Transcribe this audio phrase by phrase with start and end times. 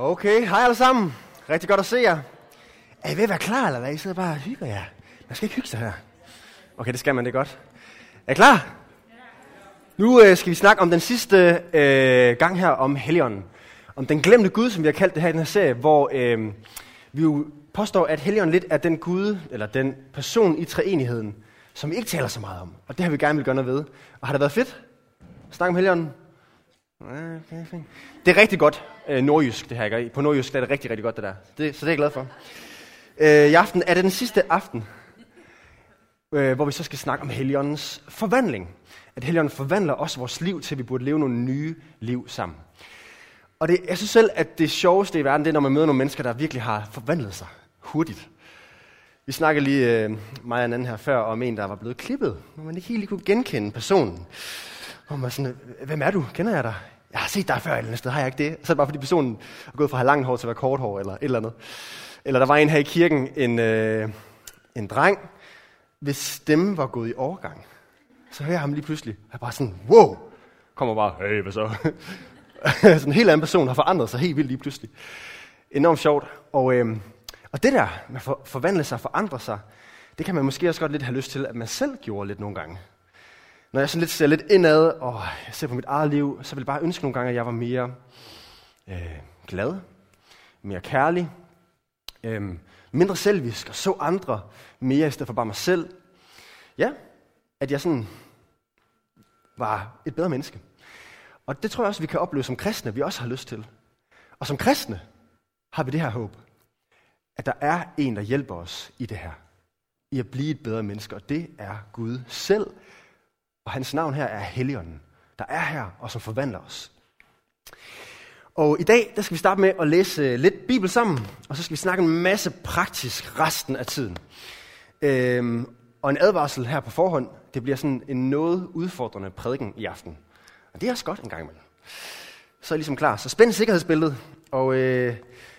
[0.00, 1.14] Okay, hej alle sammen.
[1.50, 2.18] Rigtig godt at se jer.
[3.02, 3.92] Er I ved at være klar, eller hvad?
[3.92, 4.82] I sidder bare og hygger jer.
[5.28, 5.92] Man skal ikke hygge sig her.
[6.76, 7.58] Okay, det skal man, det er godt.
[8.26, 8.66] Er I klar?
[9.96, 13.44] Nu øh, skal vi snakke om den sidste øh, gang her om Helligånden.
[13.96, 16.10] Om den glemte Gud, som vi har kaldt det her i den her serie, hvor
[16.12, 16.52] øh,
[17.12, 21.34] vi jo påstår, at Helligånden lidt er den Gud, eller den person i treenigheden,
[21.74, 22.74] som vi ikke taler så meget om.
[22.86, 23.84] Og det har vi gerne vil gøre noget ved.
[24.20, 24.82] Og har det været fedt?
[25.50, 26.10] Snak om Helligånden?
[27.00, 27.84] Okay, fint.
[28.26, 29.96] Det er rigtig godt øh, nordjysk, det her.
[29.96, 30.10] Ikke?
[30.14, 31.34] På nordjysk er det rigtig, rigtig godt, det der.
[31.58, 32.26] Det, så det er jeg glad for.
[33.18, 34.84] Øh, I aften er det den sidste aften,
[36.32, 38.68] øh, hvor vi så skal snakke om Helligåndens forvandling.
[39.16, 42.58] At Helligånden forvandler også vores liv til, at vi burde leve nogle nye liv sammen.
[43.60, 45.86] Og det, jeg synes selv, at det sjoveste i verden, det er, når man møder
[45.86, 47.46] nogle mennesker, der virkelig har forvandlet sig
[47.78, 48.28] hurtigt.
[49.26, 50.10] Vi snakkede lige, øh,
[50.44, 52.88] mig og en anden her før, om en, der var blevet klippet, hvor man ikke
[52.88, 54.26] helt lige kunne genkende personen.
[55.08, 56.24] Hvor man sådan, hvem er du?
[56.34, 56.74] Kender jeg dig?
[57.12, 58.66] Jeg har set dig før et eller andet sted, har jeg ikke det?
[58.66, 60.48] Så er det bare fordi personen er gået fra at have langt hår til at
[60.48, 61.52] være kort hår, eller et eller andet.
[62.24, 64.08] Eller der var en her i kirken, en, øh,
[64.74, 65.18] en dreng,
[66.00, 67.66] hvis stemme var gået i overgang.
[68.32, 70.16] Så hører jeg ham lige pludselig, og jeg bare sådan, wow,
[70.74, 71.74] kommer bare, hey, hvad så?
[72.80, 74.90] sådan en helt anden person har forandret sig helt vildt lige pludselig.
[75.70, 76.24] Enormt sjovt.
[76.52, 76.96] Og, øh,
[77.52, 79.58] og det der med at for, forvandle sig og forandre sig,
[80.18, 82.40] det kan man måske også godt lidt have lyst til, at man selv gjorde lidt
[82.40, 82.78] nogle gange.
[83.72, 86.54] Når jeg sådan lidt ser lidt indad, og jeg ser på mit eget liv, så
[86.54, 87.94] vil jeg bare ønske nogle gange, at jeg var mere
[88.86, 89.74] øh, glad,
[90.62, 91.30] mere kærlig,
[92.24, 92.58] øh,
[92.92, 94.42] mindre selvisk, og så andre
[94.80, 95.94] mere i stedet for bare mig selv.
[96.78, 96.92] Ja,
[97.60, 98.08] at jeg sådan
[99.56, 100.60] var et bedre menneske.
[101.46, 103.66] Og det tror jeg også, vi kan opleve som kristne, vi også har lyst til.
[104.38, 105.00] Og som kristne
[105.72, 106.36] har vi det her håb,
[107.36, 109.32] at der er en, der hjælper os i det her.
[110.10, 112.66] I at blive et bedre menneske, og det er Gud selv.
[113.68, 115.00] Og hans navn her er Helligånden,
[115.38, 116.92] der er her og som forvandler os.
[118.54, 121.56] Og i dag der skal vi starte med at læse øh, lidt Bibel sammen, og
[121.56, 124.16] så skal vi snakke en masse praktisk resten af tiden.
[125.02, 125.66] Øhm,
[126.02, 130.18] og en advarsel her på forhånd, det bliver sådan en noget udfordrende prædiken i aften.
[130.74, 131.62] Og det er også godt en gang imellem.
[132.60, 133.16] Så er jeg ligesom klar.
[133.16, 134.16] Så spænd sikkerhedsbilledet,
[134.50, 135.16] og øh,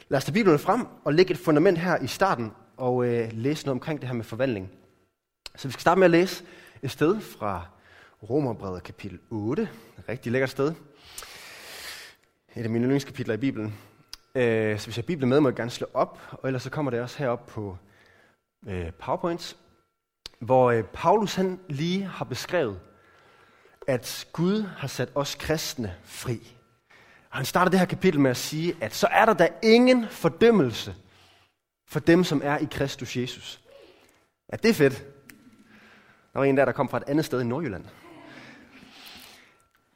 [0.10, 3.66] lad os tage Bibelen frem og lægge et fundament her i starten, og øh, læse
[3.66, 4.70] noget omkring det her med forvandling.
[5.56, 6.44] Så vi skal starte med at læse
[6.82, 7.66] et sted fra
[8.24, 9.70] Romerbrevet kapitel 8.
[10.10, 10.74] Rigtig lækkert sted.
[12.56, 13.76] Et af mine yndlingskapitler i Bibelen.
[14.36, 16.70] Øh, så hvis jeg har Bibelen med, må jeg gerne slå op, og ellers så
[16.70, 17.78] kommer det også herop på
[18.68, 19.58] øh, PowerPoint,
[20.40, 22.80] hvor øh, Paulus han lige har beskrevet,
[23.88, 26.56] at Gud har sat os kristne fri.
[27.30, 30.08] Og han starter det her kapitel med at sige, at så er der da ingen
[30.10, 30.96] fordømmelse
[31.88, 33.62] for dem, som er i Kristus Jesus.
[34.52, 35.06] Ja, det er fedt.
[36.34, 37.86] Der var en der, der kom fra et andet sted i Nordjylland.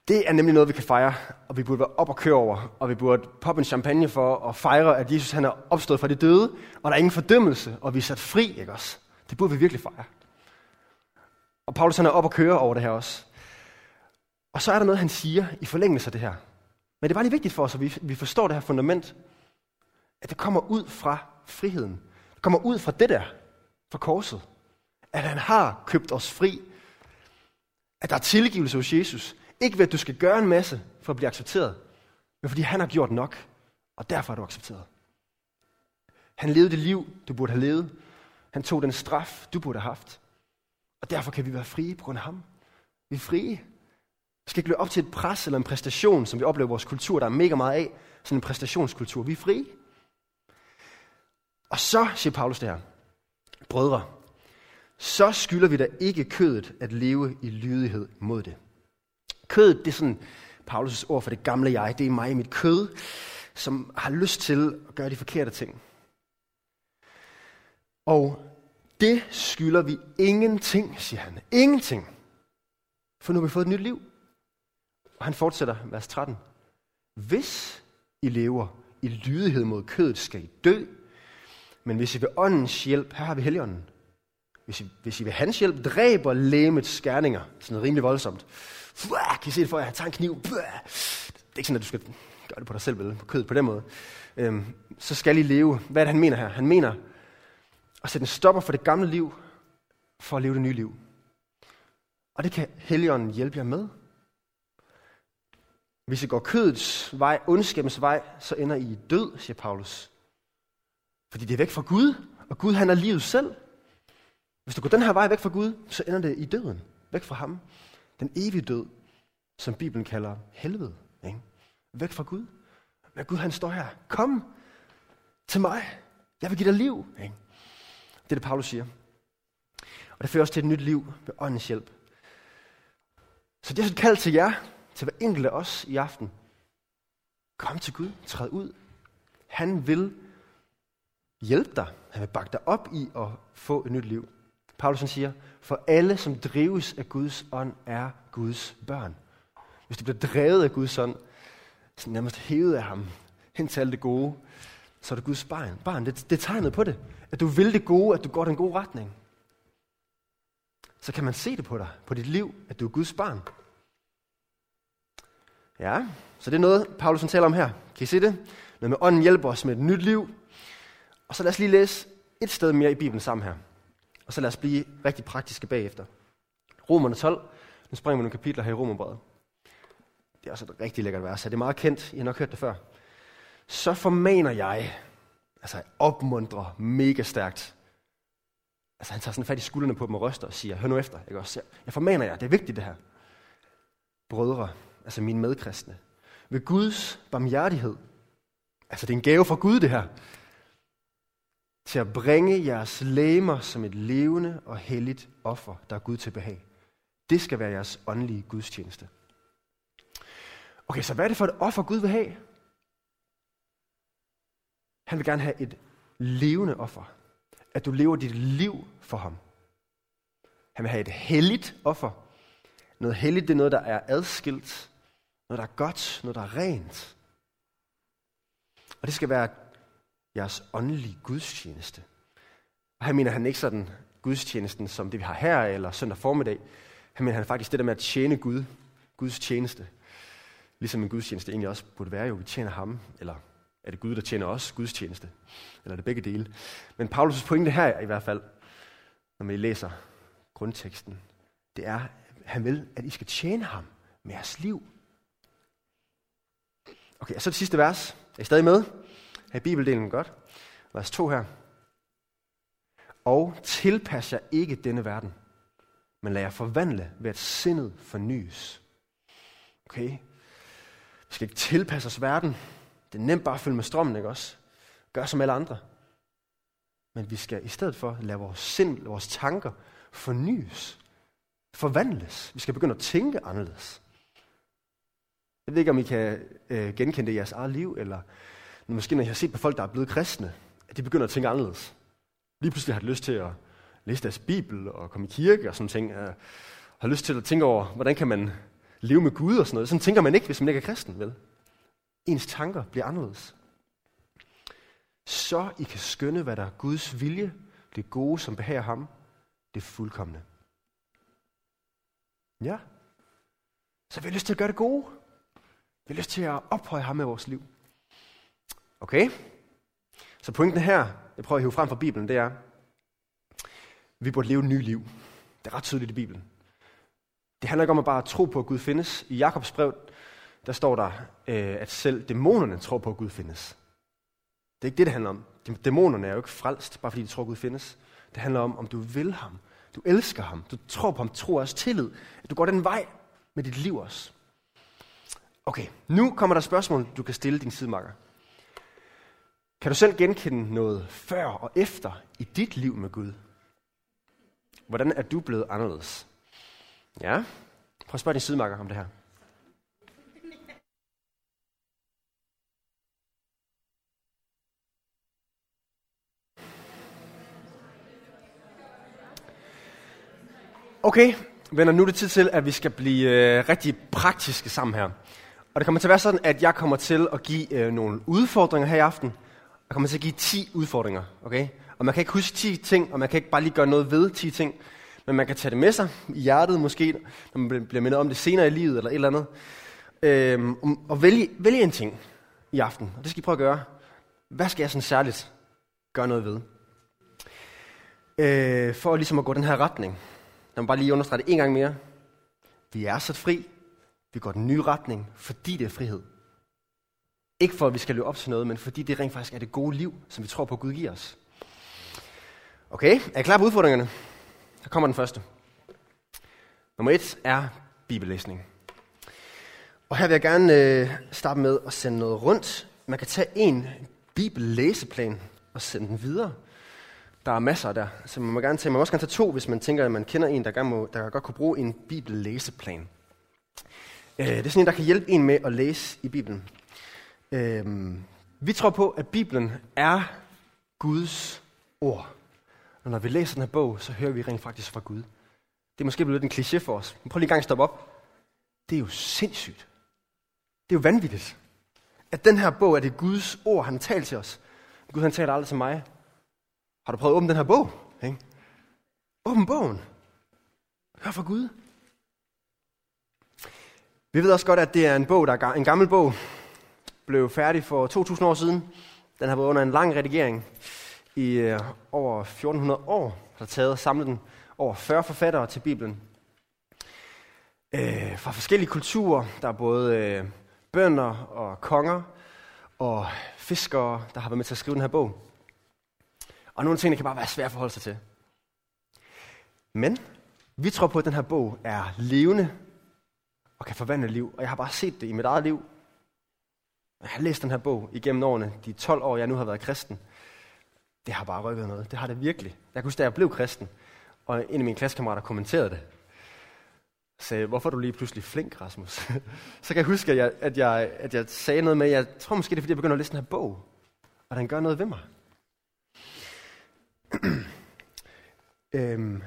[0.08, 1.14] Det er nemlig noget, vi kan fejre,
[1.48, 4.50] og vi burde være op og køre over, og vi burde poppe en champagne for
[4.50, 6.52] at fejre, at Jesus han er opstået fra de døde,
[6.84, 8.98] og der er ingen fordømmelse, og vi er sat fri, ikke også?
[9.30, 10.04] Det burde vi virkelig fejre.
[11.68, 13.26] Og Paulus han er op og køre over det her også.
[14.54, 16.34] Og så er der noget, han siger i forlængelse af det her.
[17.02, 19.16] Men det er bare lige vigtigt for os, at vi, vi forstår det her fundament,
[20.22, 22.02] at det kommer ud fra friheden.
[22.36, 23.22] Det kommer ud fra det der,
[23.92, 24.42] fra korset.
[25.14, 26.62] At han har købt os fri.
[28.02, 29.36] At der er tilgivelse hos Jesus.
[29.62, 31.76] Ikke ved, at du skal gøre en masse for at blive accepteret,
[32.42, 33.48] men fordi han har gjort nok,
[33.98, 34.84] og derfor er du accepteret.
[36.36, 37.92] Han levede det liv, du burde have levet.
[38.54, 40.22] Han tog den straf, du burde have haft.
[41.02, 42.44] Og derfor kan vi være frie på grund af ham.
[43.10, 43.62] Vi er frie.
[44.46, 46.70] Vi skal ikke løbe op til et pres eller en præstation, som vi oplever i
[46.70, 47.92] vores kultur, der er mega meget af.
[48.24, 49.24] Sådan en præstationskultur.
[49.24, 49.66] Vi er frie.
[51.70, 52.80] Og så, siger Paulus det her,
[53.70, 54.06] brødre,
[54.98, 58.56] så skylder vi da ikke kødet at leve i lydighed mod det.
[59.54, 60.20] Kødet, det er sådan
[60.72, 61.96] Paulus' ord for det gamle jeg.
[61.98, 62.96] Det er mig i mit kød,
[63.56, 65.82] som har lyst til at gøre de forkerte ting.
[68.06, 68.52] Og
[69.02, 71.40] det skylder vi ingenting, siger han.
[71.52, 72.08] Ingenting.
[73.22, 74.02] For nu har vi fået et nyt liv.
[75.20, 76.38] Og han fortsætter, vers 13.
[77.16, 77.84] Hvis
[78.22, 78.68] I lever
[79.02, 80.86] i lydighed mod kødet, skal I dø.
[81.84, 83.90] Men hvis I vil åndens hjælp, her har vi helligånden.
[84.66, 87.42] Hvis I, hvis I vil hans hjælp, dræber lægemets skærninger.
[87.60, 88.46] Sådan rimelig voldsomt.
[89.42, 89.86] Kan I se det for jer?
[89.86, 90.42] Han tager en kniv.
[90.44, 93.16] Det er ikke sådan, at du skal gøre det på dig selv, vel?
[93.16, 93.84] På kødet på den måde.
[94.38, 94.66] Øhm,
[94.98, 95.78] så skal I leve.
[95.78, 96.48] Hvad er det, han mener her?
[96.48, 96.94] Han mener
[98.04, 99.34] at sætte en stopper for det gamle liv,
[100.20, 100.96] for at leve det nye liv.
[102.36, 103.88] Og det kan Helligånden hjælpe jer med.
[106.06, 110.12] Hvis I går kødets vej, ondskabens vej, så ender I i død, siger Paulus.
[111.32, 112.16] Fordi det er væk fra Gud,
[112.50, 113.56] og Gud han er livet selv.
[114.64, 116.82] Hvis du går den her vej væk fra Gud, så ender det i døden,
[117.12, 117.60] væk fra ham.
[118.24, 118.86] Den evige død,
[119.60, 120.96] som Bibelen kalder helvede.
[121.24, 121.42] Ikke?
[121.94, 122.46] Væk fra Gud.
[123.16, 123.88] Men Gud han står her.
[124.08, 124.54] Kom
[125.48, 125.84] til mig.
[126.42, 127.06] Jeg vil give dig liv.
[127.18, 127.36] Ikke?
[128.24, 128.86] Det er det, Paulus siger.
[130.12, 131.92] Og det fører også til et nyt liv ved åndens hjælp.
[133.64, 134.52] Så det er et kald til jer,
[134.96, 136.32] til hver enkelt af os i aften.
[137.58, 138.74] Kom til Gud, træd ud.
[139.48, 140.14] Han vil
[141.42, 141.94] hjælpe dig.
[142.12, 144.30] Han vil bakke dig op i at få et nyt liv.
[144.78, 145.32] Paulus siger,
[145.62, 149.16] for alle, som drives af Guds ånd, er Guds børn.
[149.88, 151.16] Hvis du bliver drevet af Guds ånd,
[151.98, 153.06] så nærmest hævet af ham,
[153.58, 154.34] hen til alt det gode,
[155.02, 155.80] så er det Guds barn.
[155.86, 156.06] barn.
[156.06, 157.00] Det, det er tegnet på det.
[157.32, 159.12] At du vil det gode, at du går den gode retning.
[161.00, 163.40] Så kan man se det på dig, på dit liv, at du er Guds barn.
[165.80, 166.08] Ja,
[166.40, 167.70] så det er noget, Paulus taler om her.
[167.96, 168.38] Kan I se det?
[168.82, 170.30] Noget med ånden hjælper os med et nyt liv.
[171.28, 172.08] Og så lad os lige læse
[172.42, 173.54] et sted mere i Bibelen sammen her.
[174.26, 176.06] Og så lad os blive rigtig praktiske bagefter.
[176.90, 177.42] Romerne 12.
[177.92, 179.18] Nu springer vi nogle kapitler her i Romerbrevet.
[180.44, 181.44] Det er også et rigtig lækkert vers.
[181.44, 182.14] Det er meget kendt.
[182.14, 182.74] I har nok hørt det før.
[183.68, 184.94] Så formaner jeg,
[185.62, 187.76] altså opmuntrer mega stærkt.
[189.00, 190.98] Altså han tager sådan fat i skuldrene på dem og ryster og siger, hør nu
[190.98, 191.20] efter.
[191.28, 191.62] Ikke også?
[191.86, 192.96] Jeg formaner jer, det er vigtigt det her.
[194.30, 194.70] Brødre,
[195.04, 195.98] altså mine medkristne,
[196.50, 197.96] ved Guds barmhjertighed,
[198.90, 200.08] altså det er en gave fra Gud det her,
[201.86, 206.32] til at bringe jeres læmer som et levende og helligt offer, der er Gud til
[206.32, 206.66] behag.
[207.30, 209.10] Det skal være jeres åndelige gudstjeneste.
[210.88, 212.38] Okay, så hvad er det for et offer, Gud vil have?
[215.08, 215.78] Han vil gerne have et
[216.18, 217.12] levende offer.
[217.74, 219.38] At du lever dit liv for ham.
[220.76, 222.12] Han vil have et helligt offer.
[223.00, 224.92] Noget helligt, det er noget, der er adskilt.
[225.50, 226.22] Noget, der er godt.
[226.24, 227.18] Noget, der er rent.
[229.02, 229.50] Og det skal være
[230.36, 232.04] jeres åndelige gudstjeneste.
[233.00, 233.90] Og her mener han ikke sådan
[234.22, 236.60] gudstjenesten, som det vi har her, eller søndag formiddag.
[237.14, 238.64] Han mener han faktisk det der med at tjene Gud,
[239.18, 239.88] Guds tjeneste.
[240.80, 243.36] Ligesom en gudstjeneste egentlig også burde være jo, vi tjener ham, eller
[243.84, 245.30] er det Gud, der tjener os, Guds tjeneste?
[245.84, 246.54] Eller er det begge dele?
[246.98, 248.42] Men Paulus' pointe her i hvert fald,
[249.40, 249.90] når vi læser
[250.54, 251.22] grundteksten,
[251.76, 252.10] det er, at
[252.46, 253.86] han vil, at I skal tjene ham
[254.24, 254.84] med jeres liv.
[257.20, 258.18] Okay, og så det sidste vers.
[258.38, 258.84] Er I stadig med?
[259.54, 260.34] Her i Bibeldelen godt.
[260.94, 261.44] Vers 2 her.
[263.26, 265.34] Og tilpas jer ikke denne verden,
[266.22, 268.82] men lad jer forvandle ved at sindet fornyes.
[269.86, 270.10] Okay?
[271.30, 272.56] Vi skal ikke tilpasse os verden.
[273.12, 274.56] Det er nemt bare at følge med strømmen, ikke også?
[275.14, 275.78] Gør som alle andre.
[277.16, 279.72] Men vi skal i stedet for lade vores sind, vores tanker
[280.12, 281.00] fornyes.
[281.74, 282.52] Forvandles.
[282.56, 284.02] Vi skal begynde at tænke anderledes.
[285.68, 288.22] Jeg ved ikke, om I kan øh, genkende det i jeres eget liv, eller
[288.88, 290.54] måske når jeg har set på folk, der er blevet kristne,
[290.90, 291.96] at de begynder at tænke anderledes.
[292.62, 293.52] Lige pludselig har de lyst til at
[294.06, 296.12] læse deres bibel og komme i kirke og sådan ting.
[296.12, 296.36] Jeg
[297.00, 298.52] har lyst til at tænke over, hvordan kan man
[299.00, 299.90] leve med Gud og sådan noget.
[299.90, 301.34] Sådan tænker man ikke, hvis man ikke er kristen, vel?
[302.26, 303.56] Ens tanker bliver anderledes.
[305.26, 307.54] Så I kan skønne, hvad der er Guds vilje,
[307.96, 309.08] det gode, som behager ham,
[309.74, 310.42] det fuldkommende.
[312.62, 312.78] Ja.
[314.10, 315.06] Så vi har lyst til at gøre det gode.
[316.08, 317.64] Vi har lyst til at ophøje ham med vores liv.
[319.04, 319.30] Okay?
[320.42, 321.08] Så pointen her,
[321.38, 322.52] jeg prøver at hive frem fra Bibelen, det er,
[324.20, 325.02] vi burde leve et nyt liv.
[325.66, 326.44] Det er ret tydeligt i Bibelen.
[327.62, 329.26] Det handler ikke om at bare tro på, at Gud findes.
[329.30, 329.96] I Jakobs brev,
[330.66, 331.12] der står der,
[331.48, 333.78] øh, at selv dæmonerne tror på, at Gud findes.
[334.82, 335.46] Det er ikke det, det handler om.
[335.86, 337.98] Dæmonerne er jo ikke frelst, bare fordi de tror, at Gud findes.
[338.34, 339.60] Det handler om, om du vil ham.
[339.96, 340.64] Du elsker ham.
[340.72, 341.30] Du tror på ham.
[341.30, 342.12] Tror også tillid.
[342.44, 343.06] At du går den vej
[343.56, 344.32] med dit liv også.
[345.66, 348.10] Okay, nu kommer der spørgsmål, du kan stille din sidemakker.
[349.84, 353.34] Kan du selv genkende noget før og efter i dit liv med Gud?
[354.88, 356.28] Hvordan er du blevet anderledes?
[357.22, 357.44] Ja,
[358.06, 359.06] prøv at spørge din sidemarker om det her.
[371.04, 371.34] Okay,
[371.72, 375.10] venner, nu er det tid til, at vi skal blive øh, rigtig praktiske sammen her.
[375.74, 378.22] Og det kommer til at være sådan, at jeg kommer til at give øh, nogle
[378.28, 379.34] udfordringer her i aften.
[379.94, 381.68] Jeg kommer til at give 10 udfordringer, okay?
[381.98, 384.12] Og man kan ikke huske 10 ting, og man kan ikke bare lige gøre noget
[384.12, 384.76] ved 10 ting.
[385.28, 387.12] Men man kan tage det med sig i hjertet måske,
[387.54, 389.46] når man bliver mindet om det senere i livet eller et eller andet.
[390.24, 390.76] Øhm,
[391.10, 392.20] og vælge, vælge en ting
[392.72, 393.84] i aften, og det skal I prøve at gøre.
[394.50, 395.52] Hvad skal jeg sådan særligt
[396.14, 396.60] gøre noget ved?
[398.38, 400.18] Øh, for ligesom at gå den her retning.
[400.76, 401.96] Lad mig bare lige understrege det en gang mere.
[402.94, 403.68] Vi er sat fri.
[404.34, 406.22] Vi går den nye retning, fordi det er frihed.
[407.64, 409.60] Ikke for, at vi skal løbe op til noget, men fordi det rent faktisk er
[409.60, 411.38] det gode liv, som vi tror på, at Gud giver os.
[412.92, 414.10] Okay, er I klar på udfordringerne?
[414.84, 415.42] Der kommer den første.
[416.98, 417.68] Nummer et er
[418.08, 418.66] bibellæsning.
[420.10, 423.48] Og her vil jeg gerne øh, starte med at sende noget rundt man kan tage
[423.56, 423.88] en
[424.36, 425.40] bibellæseplan
[425.74, 426.54] og sende den videre.
[427.46, 429.52] Der er masser der, så man må gerne tage, man må også gerne tage to,
[429.52, 431.94] hvis man tænker, at man kender en, der, gerne må, der godt kunne bruge en
[431.94, 433.08] bibellæseplan.
[434.40, 436.64] Øh, det er sådan en, der kan hjælpe en med at læse i Bibelen.
[437.54, 438.24] Øhm,
[438.60, 440.24] vi tror på, at Bibelen er
[441.00, 441.64] Guds
[442.02, 442.36] ord.
[443.04, 445.24] Og når vi læser den her bog, så hører vi rent faktisk fra Gud.
[445.98, 447.18] Det er måske blevet lidt en kliché for os.
[447.24, 448.24] Men prøv lige en gang at stoppe op.
[448.90, 449.88] Det er jo sindssygt.
[450.90, 451.58] Det er jo vanvittigt.
[452.32, 454.60] At den her bog er det Guds ord, han taler til os.
[455.12, 456.04] Gud han taler aldrig til mig.
[457.06, 457.90] Har du prøvet at åbne den her bog?
[458.24, 458.38] Ikke?
[459.46, 460.02] Åbn bogen.
[461.22, 461.70] Hør fra Gud.
[464.32, 466.34] Vi ved også godt, at det er en bog, der er en gammel bog.
[467.26, 468.90] Blev færdig for 2000 år siden.
[469.40, 470.66] Den har været under en lang redigering
[471.36, 471.80] i øh,
[472.12, 473.38] over 1400 år.
[473.60, 474.40] Der taget samlet den
[474.78, 476.22] over 40 forfattere til Bibelen.
[477.96, 479.46] Øh, fra forskellige kulturer.
[479.62, 480.46] Der er både øh,
[480.92, 482.22] bønder og konger
[483.00, 483.26] og
[483.58, 485.48] fiskere, der har været med til at skrive den her bog.
[486.76, 488.18] Og nogle ting kan bare være svære at forholde sig til.
[489.94, 490.18] Men
[490.78, 492.70] vi tror på, at den her bog er levende
[493.80, 494.54] og kan forvandle liv.
[494.58, 495.84] Og jeg har bare set det i mit eget liv.
[497.24, 499.80] Jeg har læst den her bog igennem årene, de 12 år, jeg nu har været
[499.80, 500.20] kristen.
[501.26, 502.12] Det har bare rykket noget.
[502.12, 502.76] Det har det virkelig.
[502.94, 503.90] Jeg kunne huske, da jeg blev kristen,
[504.46, 506.00] og en af mine klassekammerater kommenterede det.
[507.40, 509.12] Sagde, hvorfor er du lige pludselig flink, Rasmus?
[509.82, 512.56] så kan jeg huske, at jeg, at, jeg, at jeg sagde noget med, jeg tror
[512.56, 513.86] måske, det er, fordi jeg begynder at læse den her bog.
[514.50, 515.20] Og den gør noget ved mig.
[518.94, 519.44] øhm,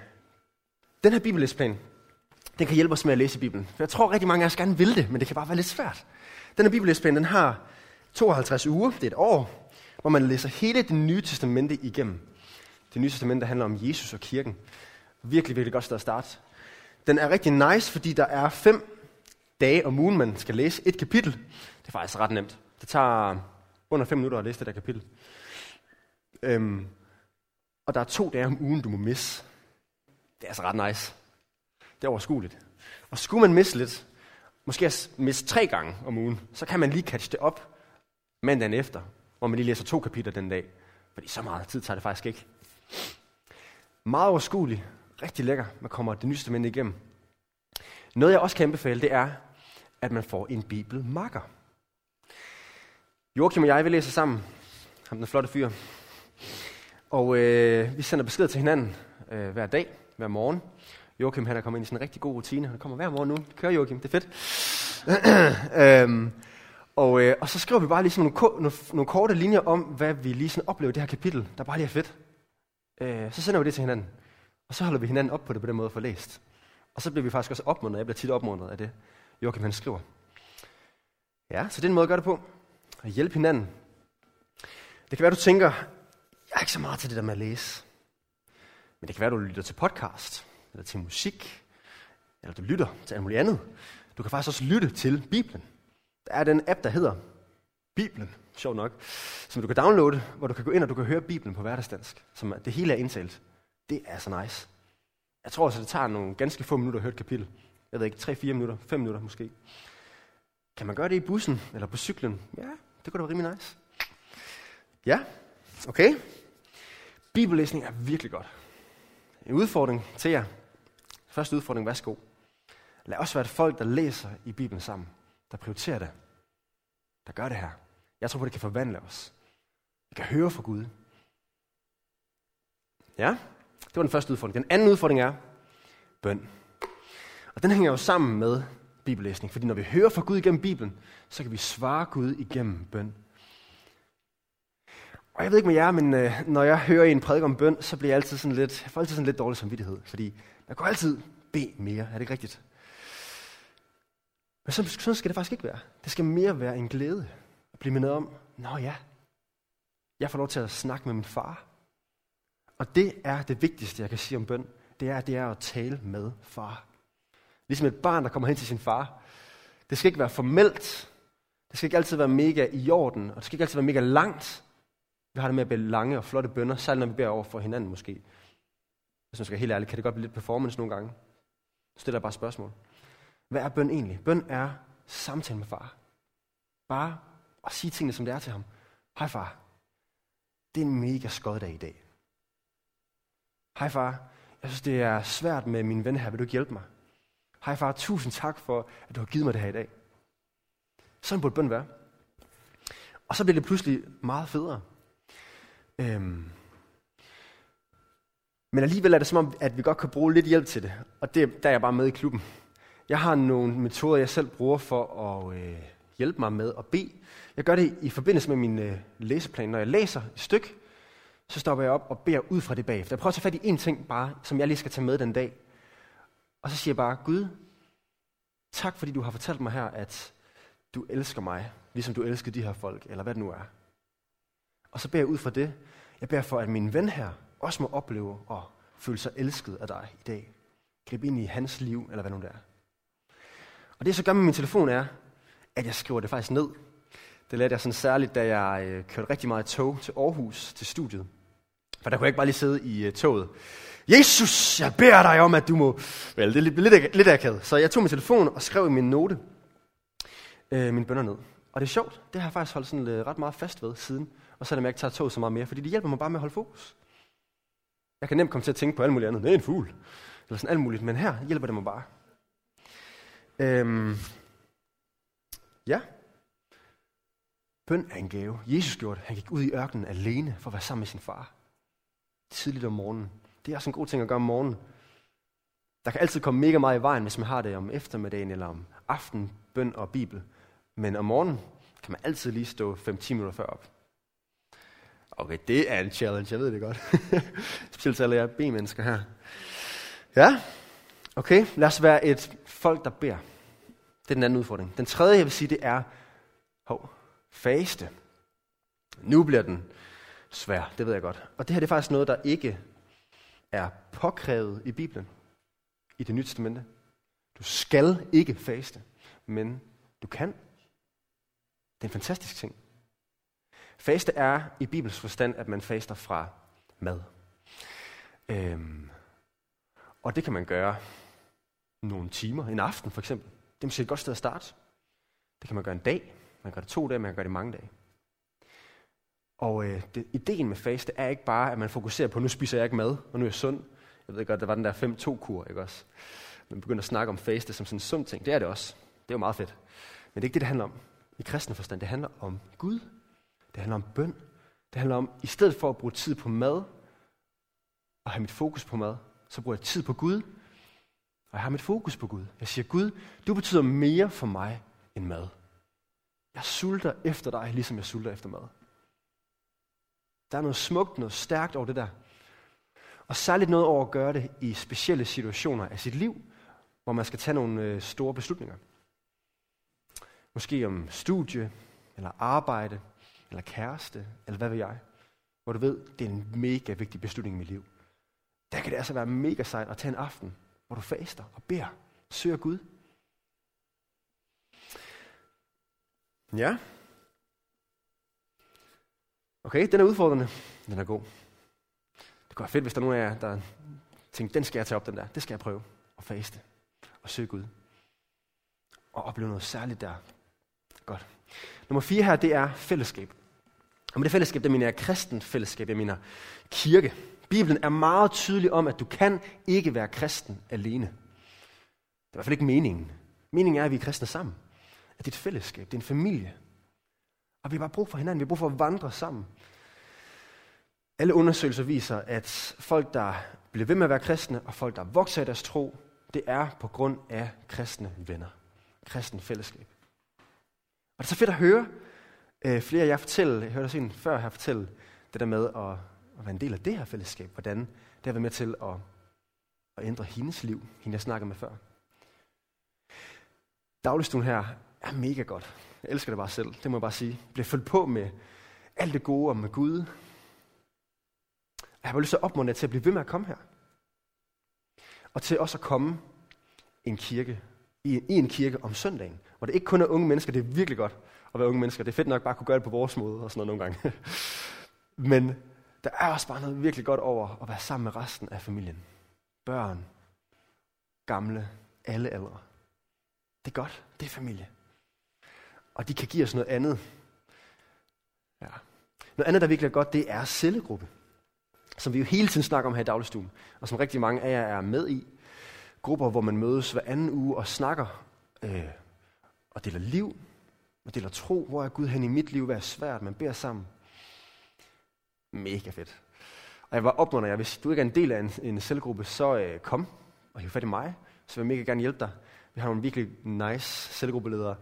[1.04, 1.78] den her bibellæsplan,
[2.58, 3.66] den kan hjælpe os med at læse Bibelen.
[3.66, 5.56] For jeg tror rigtig mange af os gerne vil det, men det kan bare være
[5.56, 6.06] lidt svært.
[6.56, 7.60] Den her bibellæsplan, den har
[8.14, 9.70] 52 uger, det er et år,
[10.00, 12.20] hvor man læser hele det nye testamente igennem.
[12.94, 14.56] Det nye testamente handler om Jesus og kirken.
[15.22, 16.38] Virkelig, virkelig godt sted at starte.
[17.06, 18.96] Den er rigtig nice, fordi der er fem
[19.60, 21.32] dage om ugen, man skal læse et kapitel.
[21.32, 22.58] Det er faktisk ret nemt.
[22.80, 23.36] Det tager
[23.90, 25.02] under fem minutter at læse det der kapitel.
[26.42, 26.86] Øhm,
[27.86, 29.42] og der er to dage om ugen, du må misse.
[30.40, 31.14] Det er altså ret nice.
[32.00, 32.58] Det er overskueligt.
[33.10, 34.06] Og skulle man misse lidt,
[34.64, 37.68] måske misse tre gange om ugen, så kan man lige catch det op
[38.42, 39.02] mandagen efter,
[39.38, 40.64] hvor man lige læser to kapitler den dag.
[41.14, 42.46] Fordi så meget tid tager det faktisk ikke.
[44.04, 44.82] Meget overskueligt.
[45.22, 45.64] Rigtig lækker.
[45.80, 46.94] Man kommer det nyeste mænd igennem.
[48.14, 49.30] Noget jeg også kan anbefale, det er,
[50.02, 51.40] at man får en bibelmakker.
[53.36, 54.44] Joachim og jeg, vi læser sammen.
[55.08, 55.70] Ham den flotte fyr.
[57.10, 58.96] Og øh, vi sender besked til hinanden
[59.32, 59.86] øh, hver dag,
[60.16, 60.62] hver morgen.
[61.20, 62.68] Joachim han er kommet ind i sådan en rigtig god rutine.
[62.68, 63.36] Han kommer hver morgen nu.
[63.56, 64.28] Kører Joachim, det er fedt.
[65.82, 66.32] øhm,
[66.96, 69.80] og, øh, og så skriver vi bare lige sådan nogle, nogle, nogle korte linjer om,
[69.80, 72.14] hvad vi lige sådan oplever i det her kapitel, der bare lige er fedt.
[73.00, 74.06] Øh, så sender vi det til hinanden.
[74.68, 76.40] Og så holder vi hinanden op på det på den måde for læst.
[76.94, 77.98] Og så bliver vi faktisk også opmuntret.
[77.98, 78.90] Jeg bliver tit opmuntret af det,
[79.42, 79.98] Joachim han skriver.
[81.50, 82.40] Ja, så det er en måde at gøre det på.
[83.02, 83.68] At hjælpe hinanden.
[85.10, 85.66] Det kan være, du tænker,
[86.50, 87.84] jeg er ikke så meget til det der med at læse.
[89.00, 90.46] Men det kan være, du lytter til podcast,
[90.76, 91.64] eller til musik,
[92.42, 93.58] eller du lytter til alt muligt andet.
[94.16, 95.62] Du kan faktisk også lytte til Bibelen.
[96.26, 97.14] Der er den app, der hedder
[97.94, 98.92] Bibelen, sjov nok,
[99.48, 101.62] som du kan downloade, hvor du kan gå ind og du kan høre Bibelen på
[101.62, 103.40] hverdagsdansk, som det hele er indtalt.
[103.90, 104.68] Det er så nice.
[105.44, 107.46] Jeg tror også, det tager nogle ganske få minutter at høre et kapitel.
[107.92, 109.50] Jeg ved ikke, 3-4 minutter, 5 minutter måske.
[110.76, 112.40] Kan man gøre det i bussen eller på cyklen?
[112.56, 112.70] Ja,
[113.04, 113.76] det kunne da være rimelig nice.
[115.06, 115.20] Ja,
[115.88, 116.14] okay.
[117.32, 118.46] Bibellæsning er virkelig godt.
[119.46, 120.44] En udfordring til jer.
[121.36, 122.14] Første udfordring, værsgo.
[123.06, 125.08] Lad os være et folk, der læser i Bibelen sammen.
[125.50, 126.10] Der prioriterer det.
[127.26, 127.70] Der gør det her.
[128.20, 129.32] Jeg tror på, det kan forvandle os.
[130.10, 130.84] Vi kan høre fra Gud.
[133.18, 133.36] Ja,
[133.80, 134.54] det var den første udfordring.
[134.54, 135.34] Den anden udfordring er
[136.22, 136.48] bøn.
[137.54, 138.62] Og den hænger jo sammen med
[139.04, 142.84] bibellæsning, fordi når vi hører fra Gud igennem Bibelen, så kan vi svare Gud igennem
[142.84, 143.14] bøn.
[145.34, 147.82] Og jeg ved ikke med jer, men øh, når jeg hører en prædik om bøn,
[147.82, 150.34] så bliver jeg altid sådan lidt, jeg får altid sådan lidt dårlig samvittighed, fordi
[150.68, 151.20] man kan altid
[151.52, 152.62] bede mere, er det ikke rigtigt?
[154.64, 155.78] Men sådan, sådan skal det faktisk ikke være.
[156.04, 157.28] Det skal mere være en glæde
[157.72, 158.94] at blive mindet om, nå ja,
[160.20, 161.64] jeg får lov til at snakke med min far.
[162.78, 164.66] Og det er det vigtigste, jeg kan sige om bøn.
[165.00, 166.86] Det er, det er at tale med far.
[167.68, 169.22] Ligesom et barn, der kommer hen til sin far.
[169.90, 171.12] Det skal ikke være formelt.
[171.70, 173.30] Det skal ikke altid være mega i orden.
[173.30, 174.64] Og det skal ikke altid være mega langt.
[175.34, 177.44] Vi har det med at bede lange og flotte bønder, særligt når vi beder over
[177.44, 178.22] for hinanden måske.
[179.36, 181.12] Hvis man skal helt ærligt, kan det godt blive lidt performance nogle gange.
[181.96, 182.72] Så stiller jeg bare spørgsmål.
[183.48, 184.20] Hvad er bøn egentlig?
[184.24, 184.74] Bøn er
[185.06, 185.96] samtale med far.
[186.88, 187.18] Bare
[187.66, 188.64] at sige tingene, som det er til ham.
[189.18, 189.56] Hej far,
[190.74, 192.04] det er en mega skød dag i dag.
[193.78, 194.28] Hej far,
[194.62, 196.30] jeg synes, det er svært med min ven her.
[196.30, 196.82] Vil du ikke hjælpe mig?
[197.64, 199.88] Hej far, tusind tak for, at du har givet mig det her i dag.
[201.22, 201.86] Sådan burde bøn være.
[203.28, 204.80] Og så bliver det pludselig meget federe.
[205.98, 206.50] Øhm.
[208.72, 210.92] Men alligevel er det som om, at vi godt kan bruge lidt hjælp til det.
[211.20, 212.42] Og det, der er jeg bare med i klubben.
[213.08, 215.76] Jeg har nogle metoder, jeg selv bruger for at øh,
[216.18, 217.12] hjælpe mig med at bede.
[217.56, 219.68] Jeg gør det i forbindelse med min øh, læseplan.
[219.68, 220.74] Når jeg læser et stykke,
[221.48, 223.16] så stopper jeg op og beder ud fra det bagefter.
[223.16, 225.18] Jeg prøver at tage fat i én ting bare, som jeg lige skal tage med
[225.18, 225.52] den dag.
[226.62, 227.46] Og så siger jeg bare, Gud,
[228.72, 230.32] tak fordi du har fortalt mig her, at
[230.94, 233.66] du elsker mig, ligesom du elsker de her folk, eller hvad det nu er.
[234.90, 235.72] Og så beder jeg ud fra det.
[236.20, 238.62] Jeg beder for, at min ven her også må opleve og
[238.98, 240.52] føle sig elsket af dig i dag.
[241.10, 242.58] Grib ind i hans liv, eller hvad nu det er.
[243.98, 245.04] Og det jeg så gør med min telefon er,
[245.76, 246.68] at jeg skriver det faktisk ned.
[247.50, 250.86] Det lærte jeg sådan særligt, da jeg øh, kørte rigtig meget tog til Aarhus til
[250.86, 251.26] studiet.
[252.02, 253.48] For der kunne jeg ikke bare lige sidde i øh, toget.
[254.08, 255.98] Jesus, jeg beder dig om, at du må...
[256.36, 257.66] Vel, det er lidt, lidt, lidt akavet.
[257.66, 259.38] Så jeg tog min telefon og skrev i min note
[260.70, 261.36] øh, mine bønder ned.
[261.72, 263.96] Og det er sjovt, det har jeg faktisk holdt sådan, øh, ret meget fast ved
[263.96, 264.28] siden.
[264.58, 266.36] Og så jeg ikke tager tog så meget mere, fordi det hjælper mig bare med
[266.36, 266.96] at holde fokus.
[268.20, 269.42] Jeg kan nemt komme til at tænke på alt muligt andet.
[269.42, 269.94] Det er en fugl.
[270.48, 271.02] Eller sådan alt muligt.
[271.02, 272.02] Men her hjælper det mig bare.
[273.58, 274.14] Øhm,
[275.86, 276.00] ja.
[277.86, 278.60] Bøn er en gave.
[278.66, 279.26] Jesus gjorde det.
[279.26, 281.52] Han gik ud i ørkenen alene for at være sammen med sin far.
[282.50, 283.30] Tidligt om morgenen.
[283.66, 284.76] Det er også en god ting at gøre om morgenen.
[286.04, 288.66] Der kan altid komme mega meget i vejen, hvis man har det om eftermiddagen eller
[288.66, 290.42] om aften, bøn og bibel.
[290.96, 291.60] Men om morgenen
[292.02, 293.95] kan man altid lige stå 5-10 minutter før op.
[295.36, 296.96] Okay, det er en challenge, jeg ved det godt.
[297.92, 299.20] Specielt alle jer B-mennesker her.
[300.36, 300.62] Ja,
[301.36, 303.36] okay, lad os være et folk, der beder.
[304.22, 304.96] Det er den anden udfordring.
[304.96, 306.02] Den tredje, jeg vil sige, det er,
[306.86, 307.10] hov,
[307.50, 308.10] faste.
[309.22, 309.84] Nu bliver den
[310.50, 311.48] svær, det ved jeg godt.
[311.56, 312.78] Og det her det er faktisk noget, der ikke
[313.72, 315.28] er påkrævet i Bibelen,
[316.18, 316.84] i det nye testamente.
[317.58, 319.02] Du skal ikke faste,
[319.46, 319.80] men
[320.22, 320.48] du kan.
[320.48, 322.74] Det er en fantastisk ting.
[323.98, 326.48] Faste er i Bibels forstand, at man faster fra
[327.00, 327.20] mad.
[328.48, 329.10] Øhm,
[330.22, 330.96] og det kan man gøre
[332.02, 333.50] nogle timer, en aften for eksempel.
[333.50, 334.74] Det er måske et godt sted at starte.
[335.62, 337.44] Det kan man gøre en dag, man kan gøre det to dage, man kan gøre
[337.44, 337.90] det mange dage.
[339.58, 342.78] Og øh, det, ideen med faste er ikke bare, at man fokuserer på, nu spiser
[342.78, 343.82] jeg ikke mad, og nu er jeg sund.
[344.28, 346.04] Jeg ved godt, der var den der 5-2-kur, ikke også?
[346.68, 348.46] Man begynder at snakke om faste som sådan en sund ting.
[348.46, 348.94] Det er det også.
[348.96, 349.76] Det er jo meget fedt.
[350.34, 350.92] Men det er ikke det, det handler om
[351.38, 352.00] i kristen forstand.
[352.00, 353.00] Det handler om Gud.
[353.76, 354.34] Det handler om bøn.
[354.92, 356.82] Det handler om, i stedet for at bruge tid på mad,
[358.24, 359.16] og have mit fokus på mad,
[359.48, 360.42] så bruger jeg tid på Gud,
[361.50, 362.46] og jeg har mit fokus på Gud.
[362.60, 363.10] Jeg siger, Gud,
[363.46, 364.82] du betyder mere for mig
[365.14, 365.48] end mad.
[366.54, 368.60] Jeg sulter efter dig, ligesom jeg sulter efter mad.
[370.52, 372.08] Der er noget smukt, noget stærkt over det der.
[373.26, 376.42] Og særligt noget over at gøre det i specielle situationer af sit liv,
[377.04, 378.76] hvor man skal tage nogle øh, store beslutninger.
[380.54, 381.72] Måske om studie,
[382.16, 383.00] eller arbejde,
[383.50, 384.98] eller kæreste, eller hvad ved jeg.
[385.64, 387.84] Hvor du ved, det er en mega vigtig beslutning i mit liv.
[388.72, 390.56] Der kan det altså være mega sejt at tage en aften,
[390.86, 391.94] hvor du faster og beder,
[392.30, 392.78] søger Gud.
[396.56, 396.78] Ja.
[399.64, 400.48] Okay, den er udfordrende.
[400.86, 401.20] Den er god.
[402.48, 403.60] Det kunne være fedt, hvis der er nogen af jer, der
[404.32, 405.26] tænker, den skal jeg tage op, den der.
[405.26, 405.82] Det skal jeg prøve.
[406.18, 406.60] at faste.
[407.22, 407.64] Og søge Gud.
[409.12, 410.14] Og opleve noget særligt der.
[411.06, 411.35] Godt.
[411.88, 413.32] Nummer fire her, det er fællesskab.
[414.14, 416.16] Og med det fællesskab, der mener jeg kristen fællesskab, jeg mener
[416.70, 417.14] kirke.
[417.48, 421.06] Bibelen er meget tydelig om, at du kan ikke være kristen alene.
[421.06, 423.12] Det er i hvert fald ikke meningen.
[423.52, 424.54] Meningen er, at vi er kristne sammen.
[425.18, 426.54] At det er et fællesskab, det er en familie.
[427.64, 429.46] Og vi har bare brug for hinanden, vi har brug for at vandre sammen.
[431.18, 433.34] Alle undersøgelser viser, at folk, der
[433.72, 435.96] bliver ved med at være kristne, og folk, der vokser i deres tro,
[436.34, 438.46] det er på grund af kristne venner.
[439.06, 439.86] Kristen fællesskab.
[441.18, 441.86] Og det er så fedt at høre
[442.64, 444.88] øh, flere af jer fortælle, jeg hørte også en før her fortælle,
[445.32, 445.90] det der med at,
[446.38, 448.94] at være en del af det her fællesskab, hvordan det har været med til at,
[449.96, 451.70] at ændre hendes liv, hende jeg snakkede med før.
[454.04, 454.64] Dagligstuen her
[455.00, 455.74] er mega godt.
[456.02, 457.30] Jeg elsker det bare selv, det må jeg bare sige.
[457.30, 458.30] Jeg bliver fyldt på med
[458.96, 460.04] alt det gode om med Gud.
[461.82, 463.56] Jeg har bare lyst til at opmuntre til at blive ved med at komme her.
[465.34, 466.18] Og til også at komme
[467.04, 467.62] en kirke,
[468.06, 470.64] i, i en kirke om søndagen, hvor det ikke kun er unge mennesker, det er
[470.64, 471.16] virkelig godt
[471.54, 472.04] at være unge mennesker.
[472.04, 473.78] Det er fedt nok bare at kunne gøre det på vores måde og sådan noget
[473.78, 474.12] nogle gange.
[475.30, 475.56] Men
[476.04, 479.04] der er også bare noget virkelig godt over at være sammen med resten af familien.
[479.64, 480.04] Børn,
[481.26, 481.68] gamle,
[482.04, 482.58] alle aldre.
[483.64, 484.02] Det er godt.
[484.20, 484.68] Det er familie.
[485.94, 486.98] Og de kan give os noget andet.
[488.60, 488.66] Ja.
[489.36, 491.08] Noget andet, der virkelig er godt, det er cellegruppe.
[491.98, 493.50] Som vi jo hele tiden snakker om her i dagligstuen.
[493.80, 495.26] Og som rigtig mange af jer er med i.
[496.06, 498.24] Grupper, hvor man mødes hver anden uge og snakker
[498.62, 498.84] øh,
[499.70, 500.36] og deler liv,
[501.04, 503.52] og deler tro, hvor er Gud hen i mit liv, hvad er svært, man beder
[503.52, 503.86] sammen.
[505.52, 506.20] Mega fedt.
[506.90, 509.24] Og jeg var opmuntret jer, hvis du ikke er en del af en, en selvgruppe,
[509.24, 510.06] så øh, kom
[510.54, 511.14] og hiv fat i mig,
[511.46, 512.30] så vil jeg mega gerne hjælpe dig.
[512.74, 514.76] Vi har nogle virkelig nice selvgruppeledere,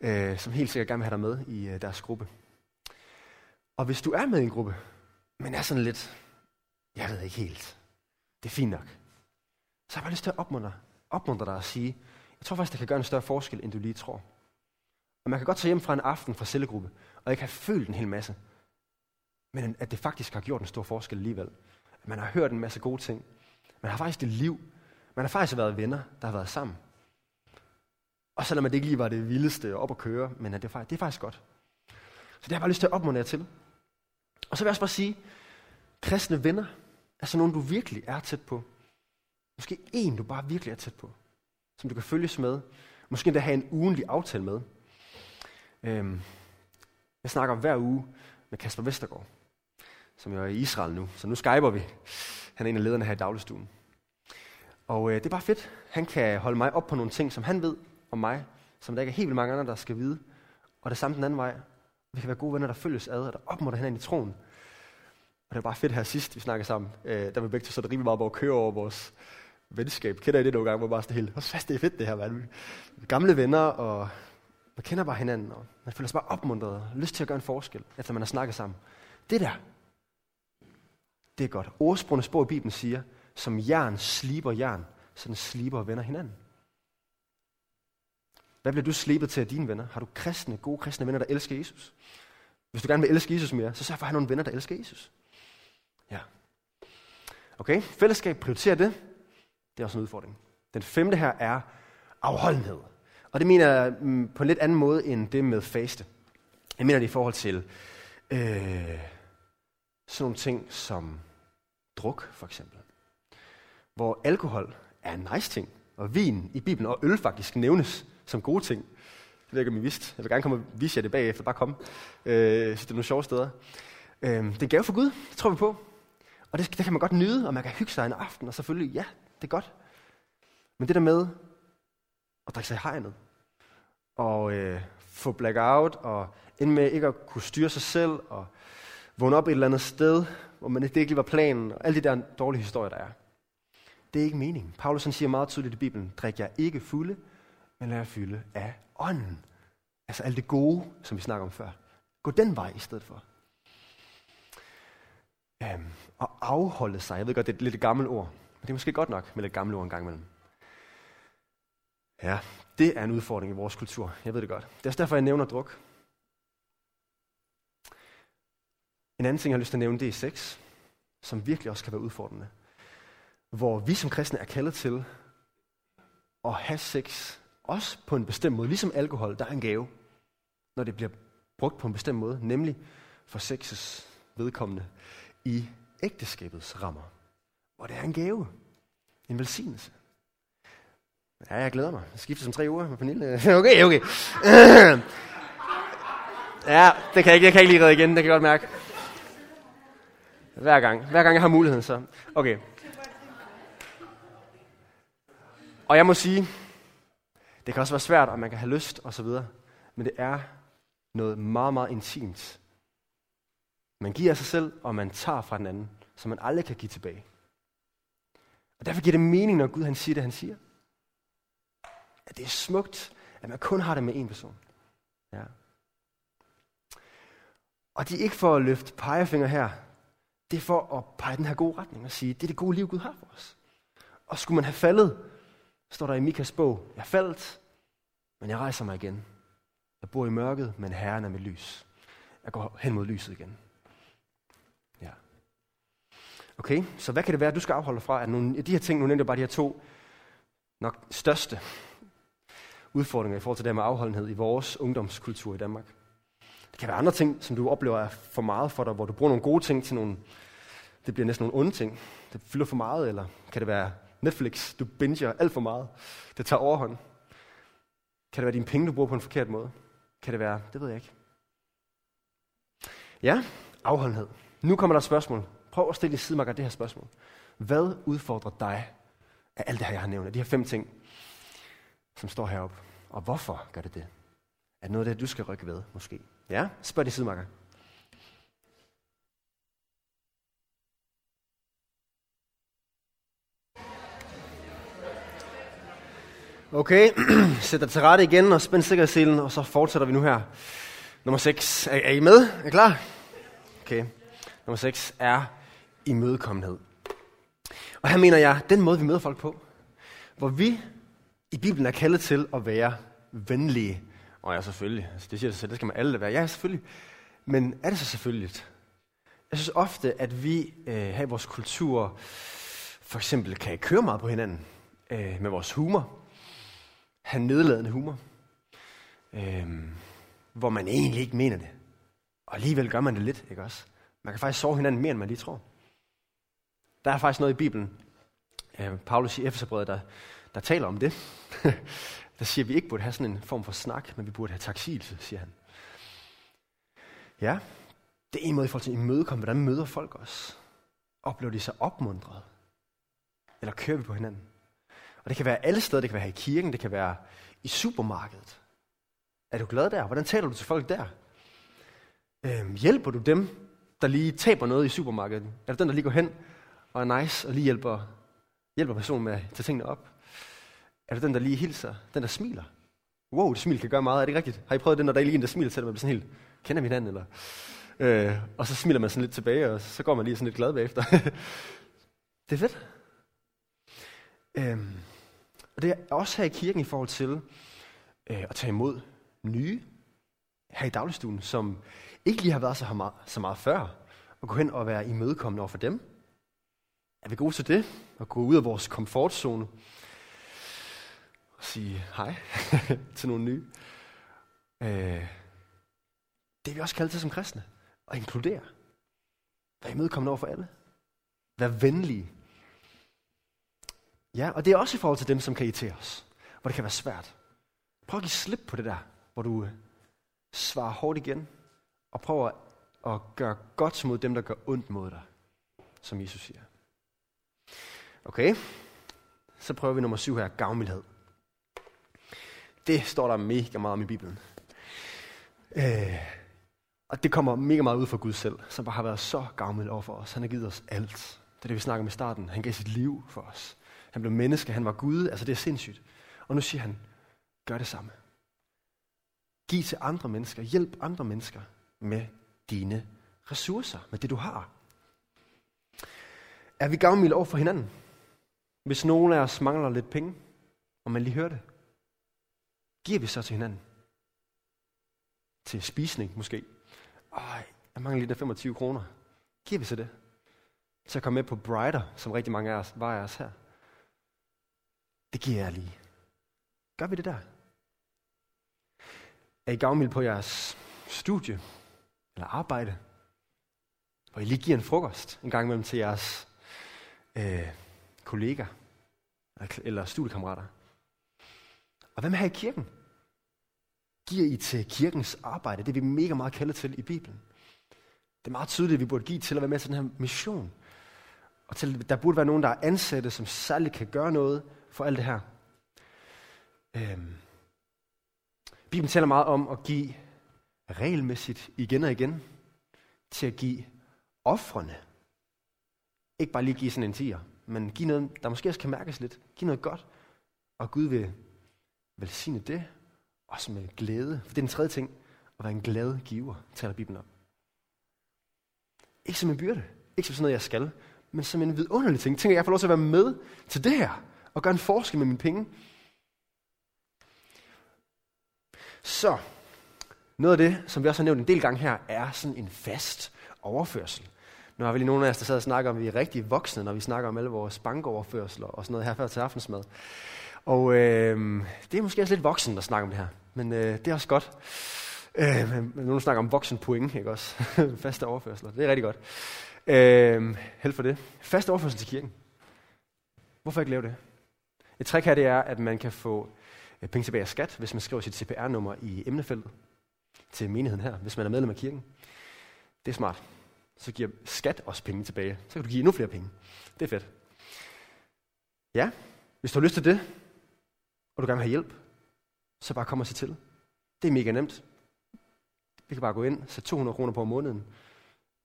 [0.00, 2.28] øh, som helt sikkert gerne vil have dig med i øh, deres gruppe.
[3.76, 4.74] Og hvis du er med i en gruppe,
[5.40, 6.16] men er sådan lidt,
[6.96, 7.78] jeg ved ikke helt,
[8.42, 8.98] det er fint nok,
[9.88, 10.72] så har jeg bare lyst til at opmuntre,
[11.10, 11.96] opmuntre dig og sige,
[12.40, 14.22] jeg tror faktisk, det kan gøre en større forskel, end du lige tror.
[15.24, 16.90] Og man kan godt tage hjem fra en aften fra cellegruppe,
[17.24, 18.34] og ikke have følt en hel masse,
[19.54, 21.48] men at det faktisk har gjort en stor forskel alligevel.
[22.02, 23.24] At man har hørt en masse gode ting.
[23.82, 24.60] Man har faktisk det liv.
[25.14, 26.76] Man har faktisk været venner, der har været sammen.
[28.36, 30.90] Og selvom det ikke lige var det vildeste op at køre, men at det, faktisk,
[30.90, 31.42] det er faktisk godt.
[32.40, 33.46] Så det har jeg bare lyst til at opmuntre jer til.
[34.50, 35.16] Og så vil jeg også bare sige,
[36.02, 36.64] kristne venner
[37.20, 38.62] er sådan nogen, du virkelig er tæt på.
[39.58, 41.10] Måske en, du bare virkelig er tæt på.
[41.78, 42.60] Som du kan følges med.
[43.08, 44.60] Måske endda have en ugenlig aftale med.
[45.82, 46.20] Øhm,
[47.22, 48.06] jeg snakker hver uge
[48.50, 49.26] med Kasper Vestergaard,
[50.16, 51.08] som jo er i Israel nu.
[51.16, 51.82] Så nu skyper vi.
[52.54, 53.68] Han er en af lederne her i dagligstuen.
[54.86, 55.70] Og øh, det er bare fedt.
[55.90, 57.76] Han kan holde mig op på nogle ting, som han ved
[58.10, 58.44] om mig,
[58.80, 60.18] som der ikke er helt vildt mange andre, der skal vide.
[60.82, 61.54] Og det samme den anden vej.
[62.12, 64.34] Vi kan være gode venner, der følges ad, og der opmutter hinanden i troen.
[65.48, 66.90] Og det var bare fedt her sidst, vi snakkede sammen.
[67.04, 69.14] Øh, der var begge to så det rimelig meget på at køre over vores
[69.76, 70.20] venskab.
[70.20, 72.06] Kender I det nogle gange, hvor bare sådan helt, hvor fast det er fedt det
[72.06, 72.48] her, man.
[73.08, 74.08] Gamle venner, og
[74.76, 77.36] man kender bare hinanden, og man føler sig bare opmuntret, og lyst til at gøre
[77.36, 78.76] en forskel, efter man har snakket sammen.
[79.30, 79.60] Det der,
[81.38, 81.70] det er godt.
[81.78, 83.02] Ordsprogene spor i Bibelen siger,
[83.34, 86.34] som jern sliber jern, sådan sliber venner hinanden.
[88.62, 89.86] Hvad bliver du slebet til af dine venner?
[89.92, 91.94] Har du kristne, gode kristne venner, der elsker Jesus?
[92.70, 94.50] Hvis du gerne vil elske Jesus mere, så sørg for at have nogle venner, der
[94.50, 95.10] elsker Jesus.
[96.10, 96.18] Ja.
[97.58, 99.02] Okay, fællesskab, prioriterer det.
[99.76, 100.38] Det er også en udfordring.
[100.74, 101.60] Den femte her er
[102.22, 102.78] afholdenhed.
[103.32, 106.04] Og det mener jeg mm, på en lidt anden måde end det med faste.
[106.78, 107.56] Jeg mener det i forhold til
[108.30, 108.38] øh,
[110.06, 111.20] sådan nogle ting som
[111.96, 112.78] druk, for eksempel.
[113.94, 118.42] Hvor alkohol er en nice ting, og vin i Bibelen og øl faktisk nævnes som
[118.42, 118.82] gode ting.
[118.82, 120.14] Det ved jeg ikke, om I vidste.
[120.18, 121.42] Jeg vil gerne komme og vise jer det bagefter.
[121.42, 121.76] Bare kom.
[122.24, 123.48] Øh, så det er nogle sjove steder.
[124.22, 125.76] Øh, det er en gave for Gud, det tror vi på.
[126.52, 128.54] Og det, det kan man godt nyde, og man kan hygge sig en aften, og
[128.54, 129.04] selvfølgelig, ja,
[129.36, 129.72] det er godt.
[130.78, 131.26] Men det der med
[132.46, 133.14] at drikke sig i hegnet,
[134.16, 138.46] og øh, få blackout, og ende med ikke at kunne styre sig selv, og
[139.16, 140.24] vågne op et eller andet sted,
[140.58, 143.10] hvor man, det ikke lige var planen, og alle de der dårlige historier, der er.
[144.14, 144.74] Det er ikke meningen.
[144.78, 147.16] Paulus han siger meget tydeligt i Bibelen, drik jer ikke fulde,
[147.80, 149.44] men lad jer fylde af ånden.
[150.08, 151.70] Altså alt det gode, som vi snakker om før.
[152.22, 153.22] Gå den vej i stedet for.
[155.64, 155.86] Um,
[156.18, 157.18] og afholde sig.
[157.18, 158.30] Jeg ved godt, det er et lidt gammelt ord.
[158.66, 160.24] Det er måske godt nok med lidt gamle ord en gang imellem.
[162.22, 162.38] Ja,
[162.78, 164.14] det er en udfordring i vores kultur.
[164.24, 164.68] Jeg ved det godt.
[164.78, 165.80] Det er også derfor, jeg nævner druk.
[169.18, 170.58] En anden ting, jeg har lyst til at nævne, det er sex,
[171.22, 172.48] som virkelig også kan være udfordrende.
[173.50, 175.04] Hvor vi som kristne er kaldet til
[176.44, 179.88] at have sex, også på en bestemt måde, ligesom alkohol, der er en gave,
[180.76, 181.10] når det bliver
[181.58, 182.76] brugt på en bestemt måde, nemlig
[183.26, 184.86] for sexes vedkommende
[185.44, 185.68] i
[186.02, 187.15] ægteskabets rammer,
[187.76, 188.46] hvor det er en gave,
[189.28, 189.90] en velsignelse.
[191.50, 192.02] Ja, jeg glæder mig.
[192.12, 193.40] Jeg skifter som tre uger med Pernille.
[193.58, 194.00] Okay, okay.
[196.66, 198.42] Ja, det kan jeg ikke, jeg kan ikke lige redde igen, det kan jeg godt
[198.42, 198.68] mærke.
[200.54, 201.04] Hver gang.
[201.04, 202.02] Hver gang jeg har muligheden, så.
[202.34, 202.58] Okay.
[205.88, 206.48] Og jeg må sige,
[207.66, 209.46] det kan også være svært, og man kan have lyst og så videre.
[209.94, 210.38] Men det er
[211.14, 212.60] noget meget, meget intimt.
[214.00, 216.76] Man giver af sig selv, og man tager fra den anden, som man aldrig kan
[216.76, 217.24] give tilbage.
[218.78, 220.56] Og derfor giver det mening, når Gud han siger det, han siger.
[222.26, 223.12] At det er smukt,
[223.42, 224.58] at man kun har det med en person.
[225.32, 225.42] Ja.
[227.94, 229.70] Og det er ikke for at løfte pegefinger her.
[230.50, 232.76] Det er for at pege den her gode retning og sige, det er det gode
[232.76, 233.56] liv, Gud har for os.
[234.26, 235.30] Og skulle man have faldet,
[235.90, 237.60] står der i Mikas bog, jeg faldt,
[238.40, 239.24] men jeg rejser mig igen.
[240.02, 241.86] Jeg bor i mørket, men Herren er mit lys.
[242.44, 243.58] Jeg går hen mod lyset igen.
[246.58, 248.22] Okay, så hvad kan det være, du skal afholde fra?
[248.22, 249.82] At nogle, de her ting, nu nævnte jeg bare de her to
[250.80, 251.60] nok største
[252.92, 255.84] udfordringer i forhold til det med afholdenhed i vores ungdomskultur i Danmark.
[256.70, 259.12] Det kan være andre ting, som du oplever er for meget for dig, hvor du
[259.12, 260.16] bruger nogle gode ting til nogle,
[261.06, 261.98] det bliver næsten nogle onde ting.
[262.32, 265.88] Det fylder for meget, eller kan det være Netflix, du binger alt for meget.
[266.36, 266.96] Det tager overhånd.
[268.32, 269.70] Kan det være dine penge, du bruger på en forkert måde?
[270.22, 271.12] Kan det være, det ved jeg ikke.
[273.22, 273.44] Ja,
[273.84, 274.26] afholdenhed.
[274.62, 275.44] Nu kommer der et spørgsmål.
[275.76, 277.06] Prøv at stille i sidemarker det her spørgsmål.
[277.56, 278.92] Hvad udfordrer dig
[279.56, 280.88] af alt det her, jeg har nævnt, af de her fem ting,
[282.16, 282.76] som står heroppe?
[283.10, 284.06] Og hvorfor gør det det?
[284.82, 286.20] Er det noget af det, du skal rykke ved, måske?
[286.50, 286.68] Ja?
[286.82, 287.42] Spørg de sidemarker.
[296.72, 297.10] Okay,
[297.60, 300.40] sæt dig til rette igen og spænd sikkerhedsselen, og så fortsætter vi nu her.
[301.24, 301.86] Nummer 6.
[301.86, 302.48] Er, er I med?
[302.62, 303.02] Er I klar?
[303.82, 304.04] Okay.
[304.66, 305.55] Nummer 6 er
[306.06, 306.78] imødekommenhed.
[308.02, 309.60] Og her mener jeg, den måde vi møder folk på,
[310.36, 310.80] hvor vi
[311.50, 312.96] i Bibelen er kaldet til at være
[313.32, 314.02] venlige.
[314.42, 315.10] Og ja, selvfølgelig.
[315.12, 316.30] Altså, det siger sig selv, det skal man alle være.
[316.30, 316.84] Ja, selvfølgelig.
[317.46, 318.70] Men er det så selvfølgeligt?
[319.50, 322.16] Jeg synes ofte, at vi øh, her i vores kultur
[323.02, 324.60] for eksempel kan køre meget på hinanden
[325.10, 326.16] øh, med vores humor
[327.26, 328.18] have nedladende humor,
[329.32, 329.66] Øh,
[330.52, 331.68] hvor man egentlig ikke mener det.
[332.46, 333.84] Og alligevel gør man det lidt, ikke også?
[334.24, 335.60] Man kan faktisk sove hinanden mere, end man lige tror.
[337.06, 337.98] Der er faktisk noget i Bibelen,
[338.78, 340.00] øh, Paulus i Efeserbrevet, der,
[340.54, 341.12] der taler om det.
[342.38, 344.52] der siger, at vi ikke burde have sådan en form for snak, men vi burde
[344.52, 345.52] have taksigelse, siger han.
[347.40, 347.58] Ja,
[348.32, 350.58] det er en måde i forhold til at imødekomme, hvordan møder folk os.
[351.22, 352.42] Oplever de sig opmuntret?
[353.60, 354.40] Eller kører vi på hinanden?
[355.24, 356.00] Og det kan være alle steder.
[356.00, 356.72] Det kan være her i kirken.
[356.72, 357.16] Det kan være
[357.62, 358.60] i supermarkedet.
[359.52, 360.06] Er du glad der?
[360.06, 361.06] Hvordan taler du til folk der?
[362.42, 363.48] Øhm, hjælper du dem,
[364.02, 365.46] der lige taber noget i supermarkedet?
[365.66, 366.30] Er det den, der lige går hen
[366.96, 368.00] og er nice og lige hjælper,
[368.76, 370.08] hjælper personen med at tage tingene op?
[371.08, 371.94] Er du den, der lige hilser?
[372.14, 372.64] Den, der smiler?
[373.32, 374.20] Wow, det smil kan gøre meget.
[374.20, 374.60] Er det ikke rigtigt?
[374.68, 376.00] Har I prøvet det, når der er lige en, der smiler til dig, man bliver
[376.00, 376.32] sådan helt,
[376.64, 377.08] kender vi hinanden?
[377.08, 377.24] Eller?
[378.00, 380.56] Øh, og så smiler man sådan lidt tilbage, og så går man lige sådan lidt
[380.56, 381.02] glad bagefter.
[382.50, 382.88] det er fedt.
[384.58, 384.90] Øhm,
[385.76, 387.30] og det er også her i kirken i forhold til
[388.30, 389.00] øh, at tage imod
[389.42, 389.82] nye
[390.70, 391.78] her i dagligstuen, som
[392.24, 393.94] ikke lige har været så meget, så meget før,
[394.40, 396.15] og gå hen og være imødekommende over for dem.
[397.26, 397.84] Er vi gode til det?
[398.20, 399.66] At gå ud af vores komfortzone
[401.50, 402.34] og sige hej
[403.16, 403.64] til nogle nye.
[404.82, 405.28] Øh,
[406.64, 407.64] det er vi også kaldt til som kristne.
[408.08, 408.60] At inkludere.
[409.82, 410.68] Være imødekommende over for alle.
[411.58, 412.30] Være venlige.
[414.34, 416.26] Ja, og det er også i forhold til dem, som kan irritere os,
[416.62, 417.36] hvor det kan være svært.
[418.06, 419.70] Prøv at give slip på det der, hvor du øh,
[420.52, 421.48] svarer hårdt igen,
[422.12, 422.52] og prøv
[423.06, 425.22] at gøre godt mod dem, der gør ondt mod dig,
[426.02, 426.60] som Jesus siger.
[428.28, 428.56] Okay,
[429.58, 431.02] så prøver vi nummer syv her, gavmildhed.
[432.86, 434.38] Det står der mega meget om i Bibelen.
[435.76, 436.16] Øh,
[437.08, 439.88] og det kommer mega meget ud fra Gud selv, som bare har været så gavmild
[439.88, 440.32] over for os.
[440.32, 441.40] Han har givet os alt.
[441.56, 442.48] Det er det, vi snakker om i starten.
[442.48, 443.76] Han gav sit liv for os.
[444.12, 445.28] Han blev menneske, han var Gud.
[445.28, 446.02] Altså det er sindssygt.
[446.48, 446.98] Og nu siger han,
[447.64, 448.10] gør det samme.
[449.68, 450.62] Giv til andre mennesker.
[450.62, 451.60] Hjælp andre mennesker
[452.00, 452.26] med
[452.70, 453.06] dine
[453.44, 454.68] ressourcer, med det du har.
[456.80, 457.90] Er vi gavmilde over for hinanden?
[458.86, 460.34] Hvis nogen af os mangler lidt penge,
[461.04, 461.60] og man lige hører det,
[463.04, 463.80] giver vi så til hinanden?
[465.64, 466.64] Til spisning måske.
[467.32, 469.04] Ej, jeg mangler lige der 25 kroner.
[469.64, 470.08] Giver vi så det?
[471.06, 473.50] Til at komme med på Brighter, som rigtig mange af os var af os her.
[475.32, 475.98] Det giver jeg lige.
[476.96, 477.38] Gør vi det der?
[479.66, 481.60] Er I gavmild på jeres studie
[482.36, 482.98] eller arbejde?
[484.32, 486.48] Hvor I lige giver en frokost en gang imellem til jeres
[487.36, 487.85] øh,
[488.26, 488.66] kollegaer
[489.84, 490.66] eller studiekammerater?
[492.14, 492.86] Og hvad med her i kirken?
[494.28, 495.82] Giver I til kirkens arbejde?
[495.82, 497.40] Det er vi mega meget kaldet til i Bibelen.
[498.44, 500.10] Det er meget tydeligt, at vi burde give til at være med til den her
[500.18, 500.72] mission.
[501.68, 505.04] Og til, der burde være nogen, der er ansatte, som særligt kan gøre noget for
[505.04, 505.40] alt det her.
[506.96, 507.36] Øhm.
[508.90, 510.14] Bibelen taler meget om at give
[510.90, 512.42] regelmæssigt igen og igen
[513.30, 513.84] til at give
[514.44, 514.96] offrene.
[516.38, 519.20] Ikke bare lige give sådan en tiger, men giv noget, der måske også kan mærkes
[519.20, 519.40] lidt.
[519.56, 520.06] Giv noget godt.
[520.78, 521.32] Og Gud vil
[522.16, 522.84] velsigne det,
[523.48, 524.40] også med glæde.
[524.44, 525.10] For det er den tredje ting,
[525.58, 527.24] at være en glad giver, taler Bibelen om.
[529.24, 529.84] Ikke som en byrde,
[530.16, 530.90] ikke som sådan noget, jeg skal,
[531.32, 532.38] men som en vidunderlig ting.
[532.38, 534.22] Tænker, jeg får lov til at være med til det her
[534.54, 535.66] og gøre en forskel med mine penge.
[539.02, 539.38] Så,
[540.38, 542.68] noget af det, som vi også har nævnt en del gange her, er sådan en
[542.68, 544.28] fast overførsel.
[544.78, 546.14] Nu har vi lige nogle af os, der sad og snakker om, at vi er
[546.14, 549.40] rigtig voksne, når vi snakker om alle vores bankoverførsler og sådan noget her før til
[549.40, 549.82] aftensmad.
[550.64, 553.26] Og øh, det er måske også lidt voksen, der snakker om det her.
[553.54, 554.50] Men øh, det er også godt.
[555.34, 557.64] Øh, nogen snakker om voksen point, ikke også?
[558.02, 558.70] Faste overførsler.
[558.70, 559.16] Det er rigtig godt.
[559.86, 561.16] Øh, held for det.
[561.40, 562.32] Faste overførsel til kirken.
[563.62, 564.14] Hvorfor ikke lave det?
[565.00, 566.48] Et trick her det er, at man kan få
[567.02, 569.70] øh, penge tilbage af skat, hvis man skriver sit CPR-nummer i emnefeltet
[570.52, 572.04] til menigheden her, hvis man er medlem af kirken.
[573.06, 573.42] Det er smart.
[573.96, 575.58] Så giver skat også penge tilbage.
[575.68, 576.48] Så kan du give endnu flere penge.
[577.00, 577.28] Det er fedt.
[578.94, 579.10] Ja,
[579.60, 580.20] hvis du har lyst til det,
[581.36, 581.94] og du gerne vil have hjælp,
[582.80, 583.56] så bare kom og se til.
[584.22, 584.84] Det er mega nemt.
[586.08, 587.84] Vi kan bare gå ind, sætte 200 kroner på om måneden,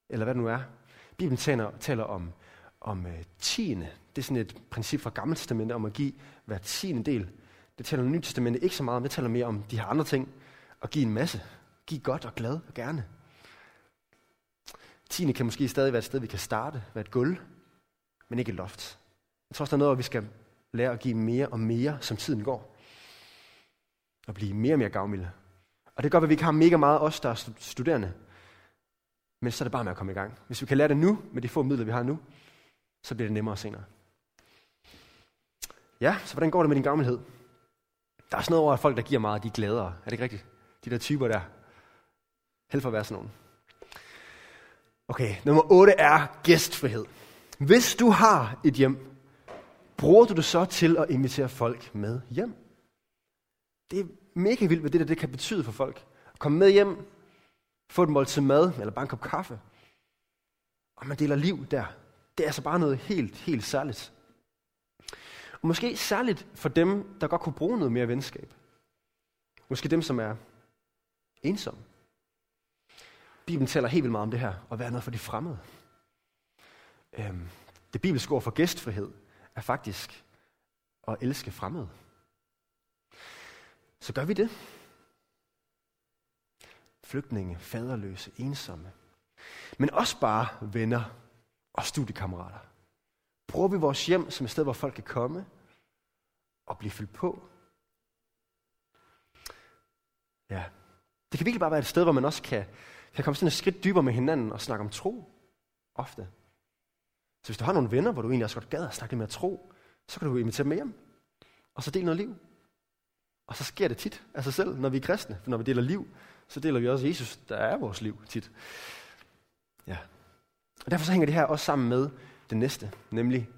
[0.09, 0.59] eller hvad det nu er.
[1.17, 2.31] Bibelen taler, taler om,
[2.81, 3.89] om uh, tiende.
[4.15, 6.13] Det er sådan et princip fra Gamle Testamentet om at give
[6.45, 7.29] hver tiende del.
[7.77, 10.05] Det taler Nye Testamentet ikke så meget om, det taler mere om de her andre
[10.05, 10.29] ting.
[10.81, 11.41] At give en masse.
[11.87, 13.05] Giv godt og glad og gerne.
[15.11, 17.37] Tiende kan måske stadig være et sted, vi kan starte, være et gulv,
[18.29, 18.99] men ikke et loft.
[19.49, 20.29] Jeg tror også, der er noget, hvor vi skal
[20.73, 22.77] lære at give mere og mere, som tiden går.
[24.27, 25.31] Og blive mere og mere gavmilde.
[25.95, 28.13] Og det gør, at vi ikke har mega meget os, der er studerende.
[29.41, 30.39] Men så er det bare med at komme i gang.
[30.47, 32.19] Hvis vi kan lære det nu, med de få midler, vi har nu,
[33.03, 33.83] så bliver det nemmere senere.
[36.01, 37.19] Ja, så hvordan går det med din gavmildhed?
[38.31, 39.87] Der er sådan noget over, at folk, der giver meget, de er gladere.
[39.87, 40.45] Er det ikke rigtigt?
[40.85, 41.41] De der typer der.
[42.71, 43.40] Held for at være sådan nogen.
[45.11, 47.05] Okay, nummer 8 er gæstfrihed.
[47.59, 48.97] Hvis du har et hjem,
[49.97, 52.53] bruger du det så til at invitere folk med hjem?
[53.91, 56.05] Det er mega vildt, hvad det der det kan betyde for folk.
[56.33, 56.97] At komme med hjem,
[57.89, 59.59] få et måltid mad, eller bare en kop kaffe.
[60.97, 61.85] Og man deler liv der.
[62.37, 64.13] Det er altså bare noget helt, helt særligt.
[65.61, 68.53] Og måske særligt for dem, der godt kunne bruge noget mere venskab.
[69.69, 70.35] Måske dem, som er
[71.43, 71.90] ensomme.
[73.51, 75.59] Bibelen taler helt vildt meget om det her, at være noget for de fremmede.
[77.13, 77.49] Øhm,
[77.93, 79.11] det bibelske ord for gæstfrihed
[79.55, 80.25] er faktisk
[81.07, 81.89] at elske fremmede.
[83.99, 84.49] Så gør vi det.
[87.03, 88.91] Flygtninge, faderløse, ensomme.
[89.77, 91.03] Men også bare venner
[91.73, 92.59] og studiekammerater.
[93.47, 95.45] Bruger vi vores hjem som et sted, hvor folk kan komme
[96.65, 97.49] og blive fyldt på?
[100.49, 100.63] Ja.
[101.31, 102.65] Det kan virkelig bare være et sted, hvor man også kan,
[103.15, 105.37] kan komme sådan et skridt dybere med hinanden og snakke om tro.
[105.95, 106.27] Ofte.
[107.43, 109.17] Så hvis du har nogle venner, hvor du egentlig også godt gad at snakke lidt
[109.17, 109.73] mere tro,
[110.07, 110.93] så kan du invitere dem med hjem.
[111.75, 112.35] Og så dele noget liv.
[113.47, 115.39] Og så sker det tit af sig selv, når vi er kristne.
[115.43, 116.07] For når vi deler liv,
[116.47, 118.51] så deler vi også Jesus, der er vores liv tit.
[119.87, 119.97] Ja.
[120.85, 122.09] Og derfor så hænger det her også sammen med
[122.49, 123.49] det næste, nemlig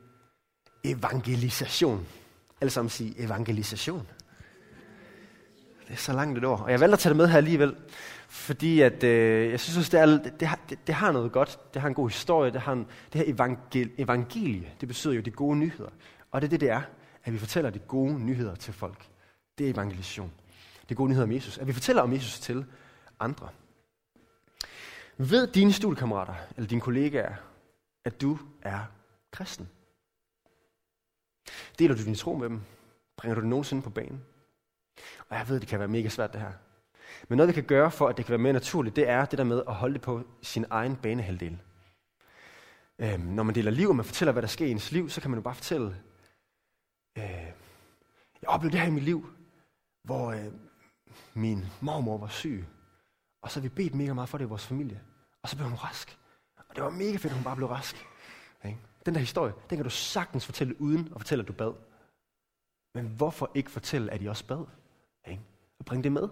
[0.84, 2.08] evangelisation.
[2.62, 4.08] Alle sammen sige evangelisation.
[5.88, 6.62] Det er så langt et ord.
[6.62, 7.76] Og jeg valgte at tage det med her alligevel,
[8.34, 11.60] fordi at, øh, jeg synes, det, er, det, det, har, det, det har noget godt.
[11.74, 12.52] Det har en god historie.
[12.52, 15.90] Det, har en, det her evangel, evangelie, det betyder jo de gode nyheder.
[16.32, 16.82] Og det er det, det er,
[17.24, 19.10] at vi fortæller de gode nyheder til folk.
[19.58, 20.32] Det er evangelisation.
[20.82, 21.58] Det er gode nyheder om Jesus.
[21.58, 22.66] At vi fortæller om Jesus til
[23.20, 23.50] andre.
[25.18, 27.36] Ved dine studiekammerater eller dine kollegaer,
[28.06, 28.80] at du er
[29.32, 29.70] kristen?
[31.80, 32.62] Deler du din tro med dem?
[33.18, 34.24] Bringer du det nogensinde på banen?
[35.30, 36.52] Og jeg ved, det kan være mega svært det her.
[37.30, 39.38] Men noget, vi kan gøre for, at det kan være mere naturligt, det er det
[39.38, 41.60] der med at holde det på sin egen banehalvdel.
[43.00, 45.22] Øhm, når man deler liv, og man fortæller, hvad der sker i ens liv, så
[45.22, 45.88] kan man jo bare fortælle,
[47.18, 47.24] øh,
[48.42, 49.28] jeg oplevede det her i mit liv,
[50.04, 50.52] hvor øh,
[51.34, 52.66] min mormor var syg,
[53.42, 55.02] og så har vi bedt mega meget for det i vores familie.
[55.44, 56.18] Og så blev hun rask.
[56.70, 58.06] Og det var mega fedt, at hun bare blev rask.
[58.66, 58.78] Ikke?
[59.06, 61.74] Den der historie, den kan du sagtens fortælle uden at fortælle, at du bad.
[62.96, 64.66] Men hvorfor ikke fortælle, at I også bad?
[65.28, 65.44] Ikke?
[65.80, 66.30] Og bring det med.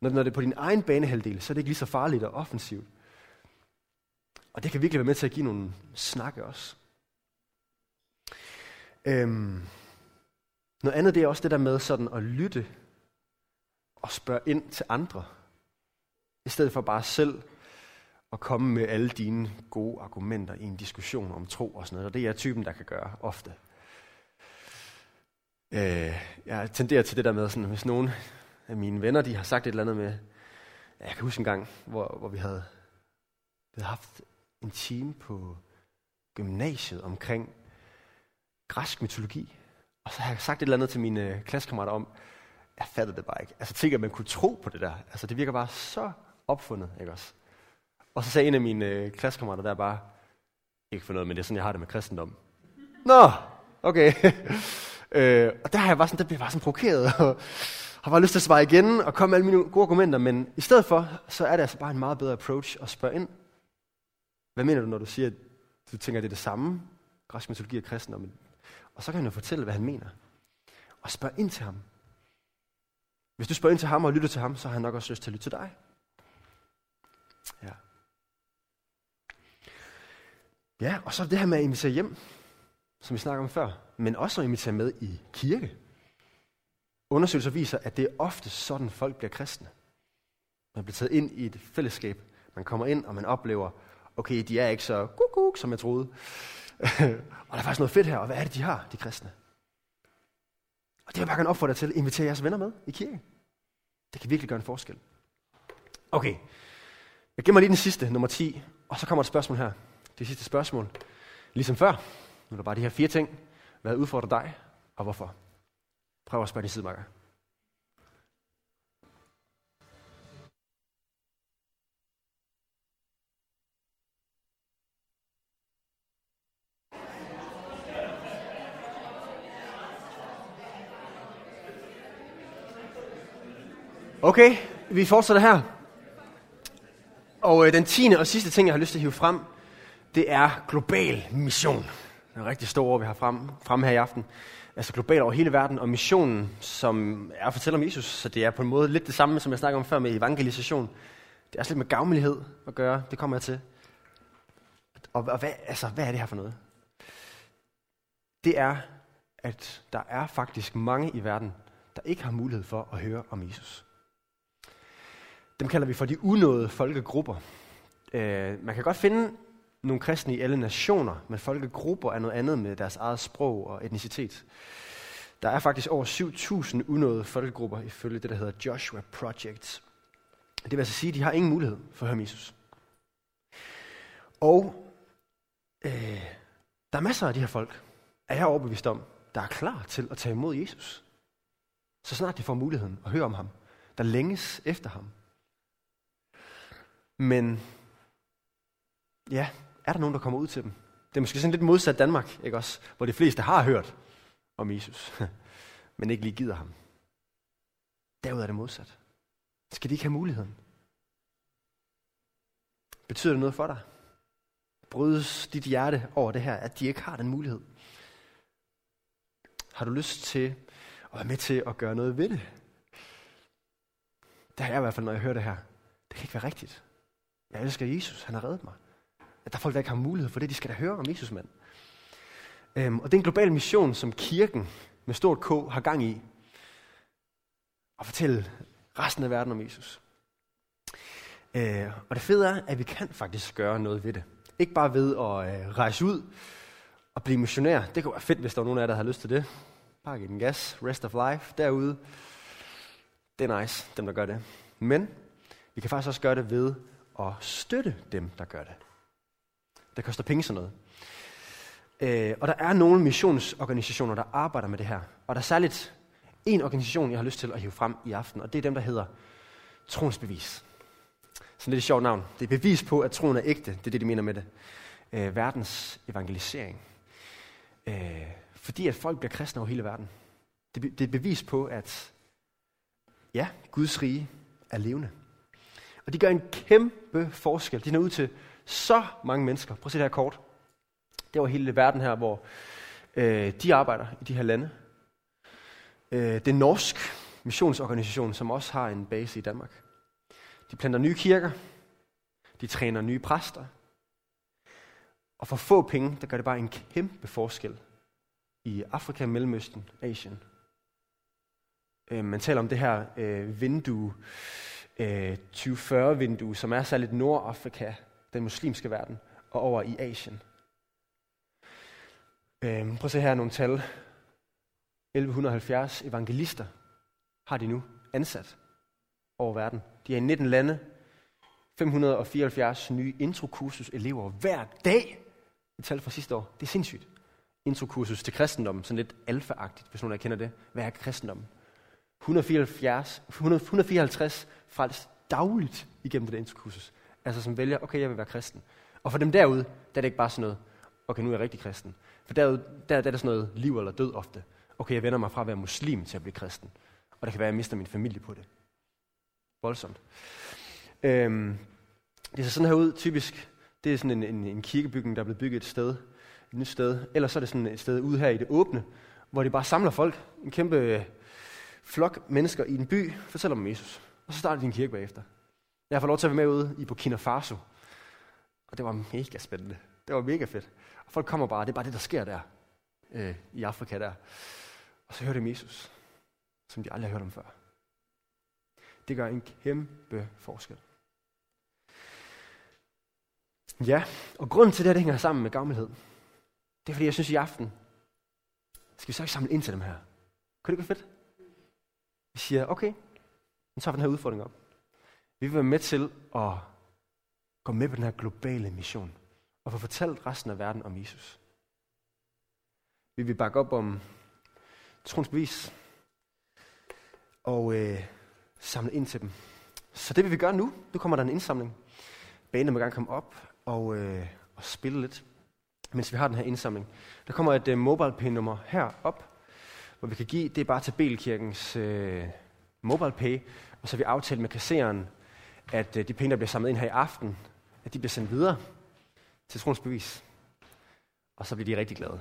[0.00, 2.22] Når, når det er på din egen banehalvdel, så er det ikke lige så farligt
[2.22, 2.86] og offensivt.
[4.52, 6.76] Og det kan virkelig være med til at give nogle snakke også.
[9.04, 9.62] Øhm,
[10.82, 12.66] noget andet det er også det der med sådan at lytte
[13.96, 15.24] og spørge ind til andre.
[16.46, 17.42] I stedet for bare selv
[18.32, 22.06] at komme med alle dine gode argumenter i en diskussion om tro og sådan noget.
[22.06, 23.54] Og det er jeg typen, der kan gøre ofte.
[25.72, 26.14] Øh,
[26.46, 28.10] jeg tenderer til det der med, sådan, hvis nogen
[28.68, 30.18] af mine venner de har sagt et eller andet med,
[31.00, 32.64] jeg kan huske en gang, hvor, hvor vi havde,
[33.74, 34.22] vi havde haft
[34.62, 35.56] en time på
[36.34, 37.50] gymnasiet omkring
[38.68, 39.58] græsk mytologi.
[40.04, 42.08] Og så har jeg sagt et eller andet til mine øh, klassekammerater om,
[42.78, 43.54] jeg fattede det bare ikke.
[43.58, 44.92] Altså tænk, at man kunne tro på det der.
[45.10, 46.12] Altså det virker bare så
[46.48, 47.32] opfundet, ikke også?
[48.14, 49.98] Og så sagde en af mine øh, klassekammerater der bare,
[50.92, 52.36] ikke for noget, men det er sådan, jeg har det med kristendom.
[53.06, 53.30] Nå,
[53.82, 54.12] okay.
[55.18, 57.36] øh, og der har jeg bare sådan, der bliver bare sådan provokeret,
[58.04, 60.52] har bare lyst til at svare igen, og komme med alle mine gode argumenter, men
[60.56, 63.28] i stedet for, så er det altså bare en meget bedre approach at spørge ind.
[64.54, 65.32] Hvad mener du, når du siger, at
[65.92, 66.82] du tænker, at det er det samme,
[67.28, 68.30] græsk mytologi og kristendom?
[68.94, 70.06] Og så kan han jo fortælle, hvad han mener.
[71.02, 71.76] Og spørge ind til ham.
[73.36, 75.12] Hvis du spørger ind til ham og lytter til ham, så har han nok også
[75.12, 75.76] lyst til at lytte til dig.
[77.62, 77.72] Ja.
[80.80, 82.16] Ja, og så det her med at invitere hjem,
[83.00, 85.76] som vi snakker om før, men også at invitere med i kirke.
[87.10, 89.68] Undersøgelser viser, at det er ofte sådan, folk bliver kristne.
[90.74, 92.22] Man bliver taget ind i et fællesskab.
[92.54, 93.70] Man kommer ind, og man oplever,
[94.16, 96.08] okay, de er ikke så kukuk, som jeg troede.
[97.48, 99.32] og der er faktisk noget fedt her, og hvad er det, de har, de kristne?
[101.06, 102.90] Og det vil jeg bare gerne opfordre dig til, at invitere jeres venner med i
[102.90, 103.20] kirke.
[104.12, 104.96] Det kan virkelig gøre en forskel.
[106.12, 106.36] Okay,
[107.36, 109.72] jeg gemmer lige den sidste, nummer 10, og så kommer et spørgsmål her.
[110.18, 110.88] Det sidste spørgsmål.
[111.54, 111.92] Ligesom før,
[112.50, 113.38] nu er der bare de her fire ting.
[113.82, 114.54] Hvad udfordrer dig,
[114.96, 115.34] og hvorfor?
[116.26, 117.02] Prøv at spørge din sidemarker.
[134.24, 134.56] Okay,
[134.90, 135.60] vi fortsætter her.
[137.42, 139.40] Og øh, den tiende og sidste ting, jeg har lyst til at hive frem,
[140.14, 141.76] det er global mission.
[141.76, 144.24] Det er en rigtig stor ord, vi har frem, frem her i aften.
[144.76, 148.44] Altså global over hele verden, og missionen, som er at fortælle om Jesus, så det
[148.44, 150.90] er på en måde lidt det samme, som jeg snakker om før med evangelisation.
[151.52, 153.60] Det er også lidt med gavmildhed at gøre, det kommer jeg til.
[155.12, 156.54] Og, og hvad, altså, hvad er det her for noget?
[158.44, 158.76] Det er,
[159.38, 161.52] at der er faktisk mange i verden,
[161.96, 163.84] der ikke har mulighed for at høre om Jesus.
[165.60, 167.34] Dem kalder vi for de unåede folkegrupper.
[168.12, 169.30] Øh, man kan godt finde
[169.84, 173.84] nogle kristne i alle nationer, men folkegrupper er noget andet med deres eget sprog og
[173.84, 174.44] etnicitet.
[175.42, 179.82] Der er faktisk over 7.000 unåede folkegrupper ifølge det, der hedder Joshua Project.
[180.62, 182.54] Det vil altså sige, at de har ingen mulighed for at høre Jesus.
[184.40, 184.90] Og
[185.84, 186.22] øh,
[186.92, 187.82] der er masser af de her folk,
[188.28, 189.02] er jeg overbevist om,
[189.34, 191.04] der er klar til at tage imod Jesus.
[192.04, 193.48] Så snart de får muligheden at høre om ham,
[193.98, 195.10] der længes efter ham.
[197.18, 197.60] Men
[199.30, 199.50] ja,
[199.84, 200.72] er der nogen, der kommer ud til dem?
[201.08, 202.80] Det er måske sådan lidt modsat Danmark, ikke også?
[202.96, 203.96] Hvor de fleste har hørt
[204.56, 205.20] om Jesus,
[205.98, 206.74] men ikke lige gider ham.
[208.24, 208.98] Derud er det modsat.
[209.72, 210.56] Skal de ikke have muligheden?
[213.08, 213.78] Betyder det noget for dig?
[214.90, 217.60] Brydes dit hjerte over det her, at de ikke har den mulighed?
[219.74, 220.54] Har du lyst til
[221.04, 222.40] at være med til at gøre noget ved det?
[224.58, 225.56] Det har jeg i hvert fald, når jeg hører det her.
[226.08, 226.84] Det kan ikke være rigtigt.
[227.50, 228.74] Jeg elsker Jesus, han har reddet mig.
[229.46, 231.04] At der er folk, der ikke har mulighed for det, de skal da høre om
[231.08, 231.48] Jesus, mand.
[232.76, 234.68] Øhm, og det er en global mission, som kirken
[235.06, 236.20] med stort K har gang i.
[238.00, 238.50] At fortælle
[238.98, 240.00] resten af verden om Jesus.
[241.54, 244.22] Øh, og det fede er, at vi kan faktisk gøre noget ved det.
[244.58, 246.22] Ikke bare ved at øh, rejse ud
[247.14, 247.82] og blive missionær.
[247.94, 249.44] Det kunne være fedt, hvis der var nogen af jer, der har lyst til det.
[250.04, 250.78] Bare give den gas.
[250.82, 251.96] Rest of life derude.
[253.38, 254.42] Det er nice, dem der gør det.
[254.78, 255.08] Men
[255.74, 256.74] vi kan faktisk også gøre det ved
[257.20, 258.74] at støtte dem, der gør det.
[259.96, 260.72] Det koster penge sådan noget.
[262.00, 265.00] Øh, og der er nogle missionsorganisationer, der arbejder med det her.
[265.26, 265.94] Og der er særligt
[266.46, 268.74] en organisation, jeg har lyst til at hive frem i aften, og det er dem,
[268.74, 269.04] der hedder
[269.88, 270.64] Troens Bevis.
[271.58, 272.24] Sådan lidt et sjovt navn.
[272.38, 273.70] Det er bevis på, at troen er ægte.
[273.70, 274.44] Det er det, de mener med det.
[275.12, 276.80] Øh, verdens evangelisering.
[277.86, 278.22] Øh,
[278.54, 280.08] fordi at folk bliver kristne over hele verden.
[280.74, 282.12] Det, det er et bevis på, at
[283.34, 284.28] ja, Guds rige
[284.70, 285.10] er levende.
[286.06, 287.84] Og de gør en kæmpe forskel.
[287.84, 288.28] De når ud til
[288.64, 289.74] så mange mennesker.
[289.74, 290.40] Prøv at se det her kort.
[291.34, 292.42] Det var hele verden her, hvor
[293.16, 294.70] øh, de arbejder i de her lande.
[296.12, 296.96] Øh, det er norsk
[297.44, 299.82] missionsorganisation, som også har en base i Danmark.
[300.70, 301.50] De planter nye kirker.
[302.60, 303.64] De træner nye præster.
[305.38, 307.80] Og for få penge, der gør det bare en kæmpe forskel
[308.64, 310.42] i Afrika, Mellemøsten, Asien.
[312.10, 314.14] Øh, man taler om det her øh, vindue,
[314.98, 317.94] øh, 2040-vindue, som er særligt Nordafrika,
[318.34, 319.18] den muslimske verden,
[319.50, 320.42] og over i Asien.
[322.64, 323.82] Øhm, prøv at se her nogle tal.
[325.14, 326.64] 1170 evangelister
[327.46, 327.82] har de nu
[328.12, 328.56] ansat
[329.38, 329.82] over verden.
[330.06, 330.78] De er i 19 lande.
[331.78, 335.24] 574 nye introkursus-elever hver dag.
[335.78, 336.54] Et tal fra sidste år.
[336.60, 337.08] Det er sindssygt.
[337.66, 340.50] Introkursus til kristendommen, sådan lidt alfa-agtigt, hvis nogen af kender det.
[340.72, 341.46] Hvad er kristendommen?
[342.20, 346.92] 174, 154 frelst dagligt igennem det introkursus.
[347.24, 348.62] Altså som vælger, okay, jeg vil være kristen.
[349.02, 350.58] Og for dem derude, der er det ikke bare sådan noget,
[351.08, 351.94] okay, nu er jeg rigtig kristen.
[352.26, 354.44] For derude, der, der er det sådan noget liv eller død ofte.
[354.78, 356.70] Okay, jeg vender mig fra at være muslim til at blive kristen.
[357.20, 358.48] Og det kan være, at jeg mister min familie på det.
[359.62, 360.00] Voldsomt.
[361.02, 361.58] Øhm,
[362.36, 363.50] det ser sådan her ud, typisk.
[363.84, 365.90] Det er sådan en, en, en kirkebygning, der er blevet bygget et sted,
[366.52, 366.98] et nyt sted.
[367.14, 368.84] Ellers så er det sådan et sted ude her i det åbne,
[369.30, 370.24] hvor de bare samler folk.
[370.44, 371.04] En kæmpe øh,
[371.82, 374.00] flok mennesker i en by, fortæller om Jesus.
[374.26, 375.22] Og så starter de en kirke bagefter.
[375.94, 377.56] Jeg har fået lov til at være med ude i Burkina Faso.
[378.66, 379.78] Og det var mega spændende.
[380.08, 380.70] Det var mega fedt.
[381.06, 382.40] Og folk kommer bare, det er bare det, der sker der.
[383.10, 384.12] Øh, I Afrika der.
[385.08, 385.92] Og så hører de Jesus,
[386.68, 387.54] som de aldrig har hørt om før.
[389.08, 390.76] Det gør en kæmpe forskel.
[393.86, 394.04] Ja,
[394.38, 395.88] og grunden til det, det hænger sammen med gammelhed,
[396.86, 397.72] det er fordi, jeg synes i aften,
[398.96, 399.96] skal vi så ikke samle ind til dem her?
[400.62, 401.08] Kunne det ikke være fedt?
[402.32, 402.92] Vi siger, okay,
[403.76, 404.63] Nu tager vi den her udfordring op.
[405.44, 406.52] Vi vil være med til at
[407.64, 409.12] gå med på den her globale mission
[409.64, 411.40] og få fortalt resten af verden om Jesus.
[413.16, 414.00] Vi vil bakke op om
[415.04, 415.74] troens bevis
[417.42, 418.06] og øh,
[418.60, 419.30] samle ind til dem.
[419.92, 420.72] Så det vil vi gøre nu.
[420.92, 421.76] Nu kommer der en indsamling.
[422.52, 423.34] Banen må gerne komme op
[423.64, 424.26] og, øh,
[424.56, 425.24] og spille lidt,
[425.92, 426.86] mens vi har den her indsamling.
[427.26, 429.24] Der kommer et øh, MobilePay-nummer herop,
[429.98, 432.28] hvor vi kan give, det er bare til Belkirkens øh,
[432.82, 433.40] MobilePay,
[433.82, 435.08] og så vi aftalt med kasseren,
[435.72, 437.36] at øh, de penge, der bliver samlet ind her i aften,
[437.84, 438.56] at de bliver sendt videre
[439.48, 440.24] til troens bevis.
[441.36, 442.20] Og så bliver de rigtig glade.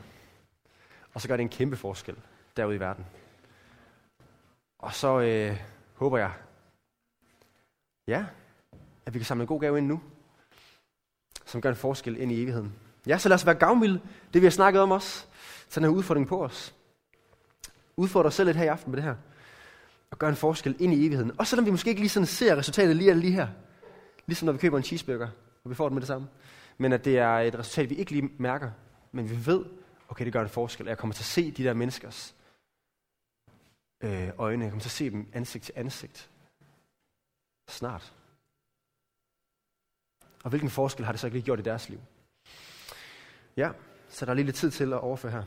[1.14, 2.16] Og så gør det en kæmpe forskel
[2.58, 3.06] derude i verden.
[4.80, 5.62] Og så øh,
[5.94, 6.32] håber jeg,
[8.08, 8.26] ja,
[9.06, 10.02] at vi kan samle en god gave ind nu,
[11.46, 12.74] som gør en forskel ind i evigheden.
[13.08, 14.02] Ja, så lad os være gavmilde,
[14.34, 15.30] det vi har snakket om os.
[15.70, 16.76] Så den her udfordring på os.
[17.98, 19.16] Udfordre os selv lidt her i aften med det her.
[20.14, 21.40] Og gøre en forskel ind i evigheden.
[21.40, 23.48] Også selvom vi måske ikke lige sådan ser resultatet lige, lige her.
[24.26, 25.30] Ligesom når vi køber en cheeseburger,
[25.64, 26.28] og vi får den med det samme.
[26.78, 28.72] Men at det er et resultat, vi ikke lige mærker.
[29.12, 29.66] Men vi ved,
[30.10, 30.86] okay, det gør en forskel.
[30.86, 32.36] Jeg kommer til at se de der menneskers
[34.04, 34.64] øh, øjne.
[34.64, 36.30] Jeg kommer til at se dem ansigt til ansigt.
[37.70, 38.14] Snart.
[40.44, 42.00] Og hvilken forskel har det så ikke lige gjort i deres liv?
[43.58, 43.72] Ja,
[44.10, 45.44] så der er lige lidt tid til at overføre her.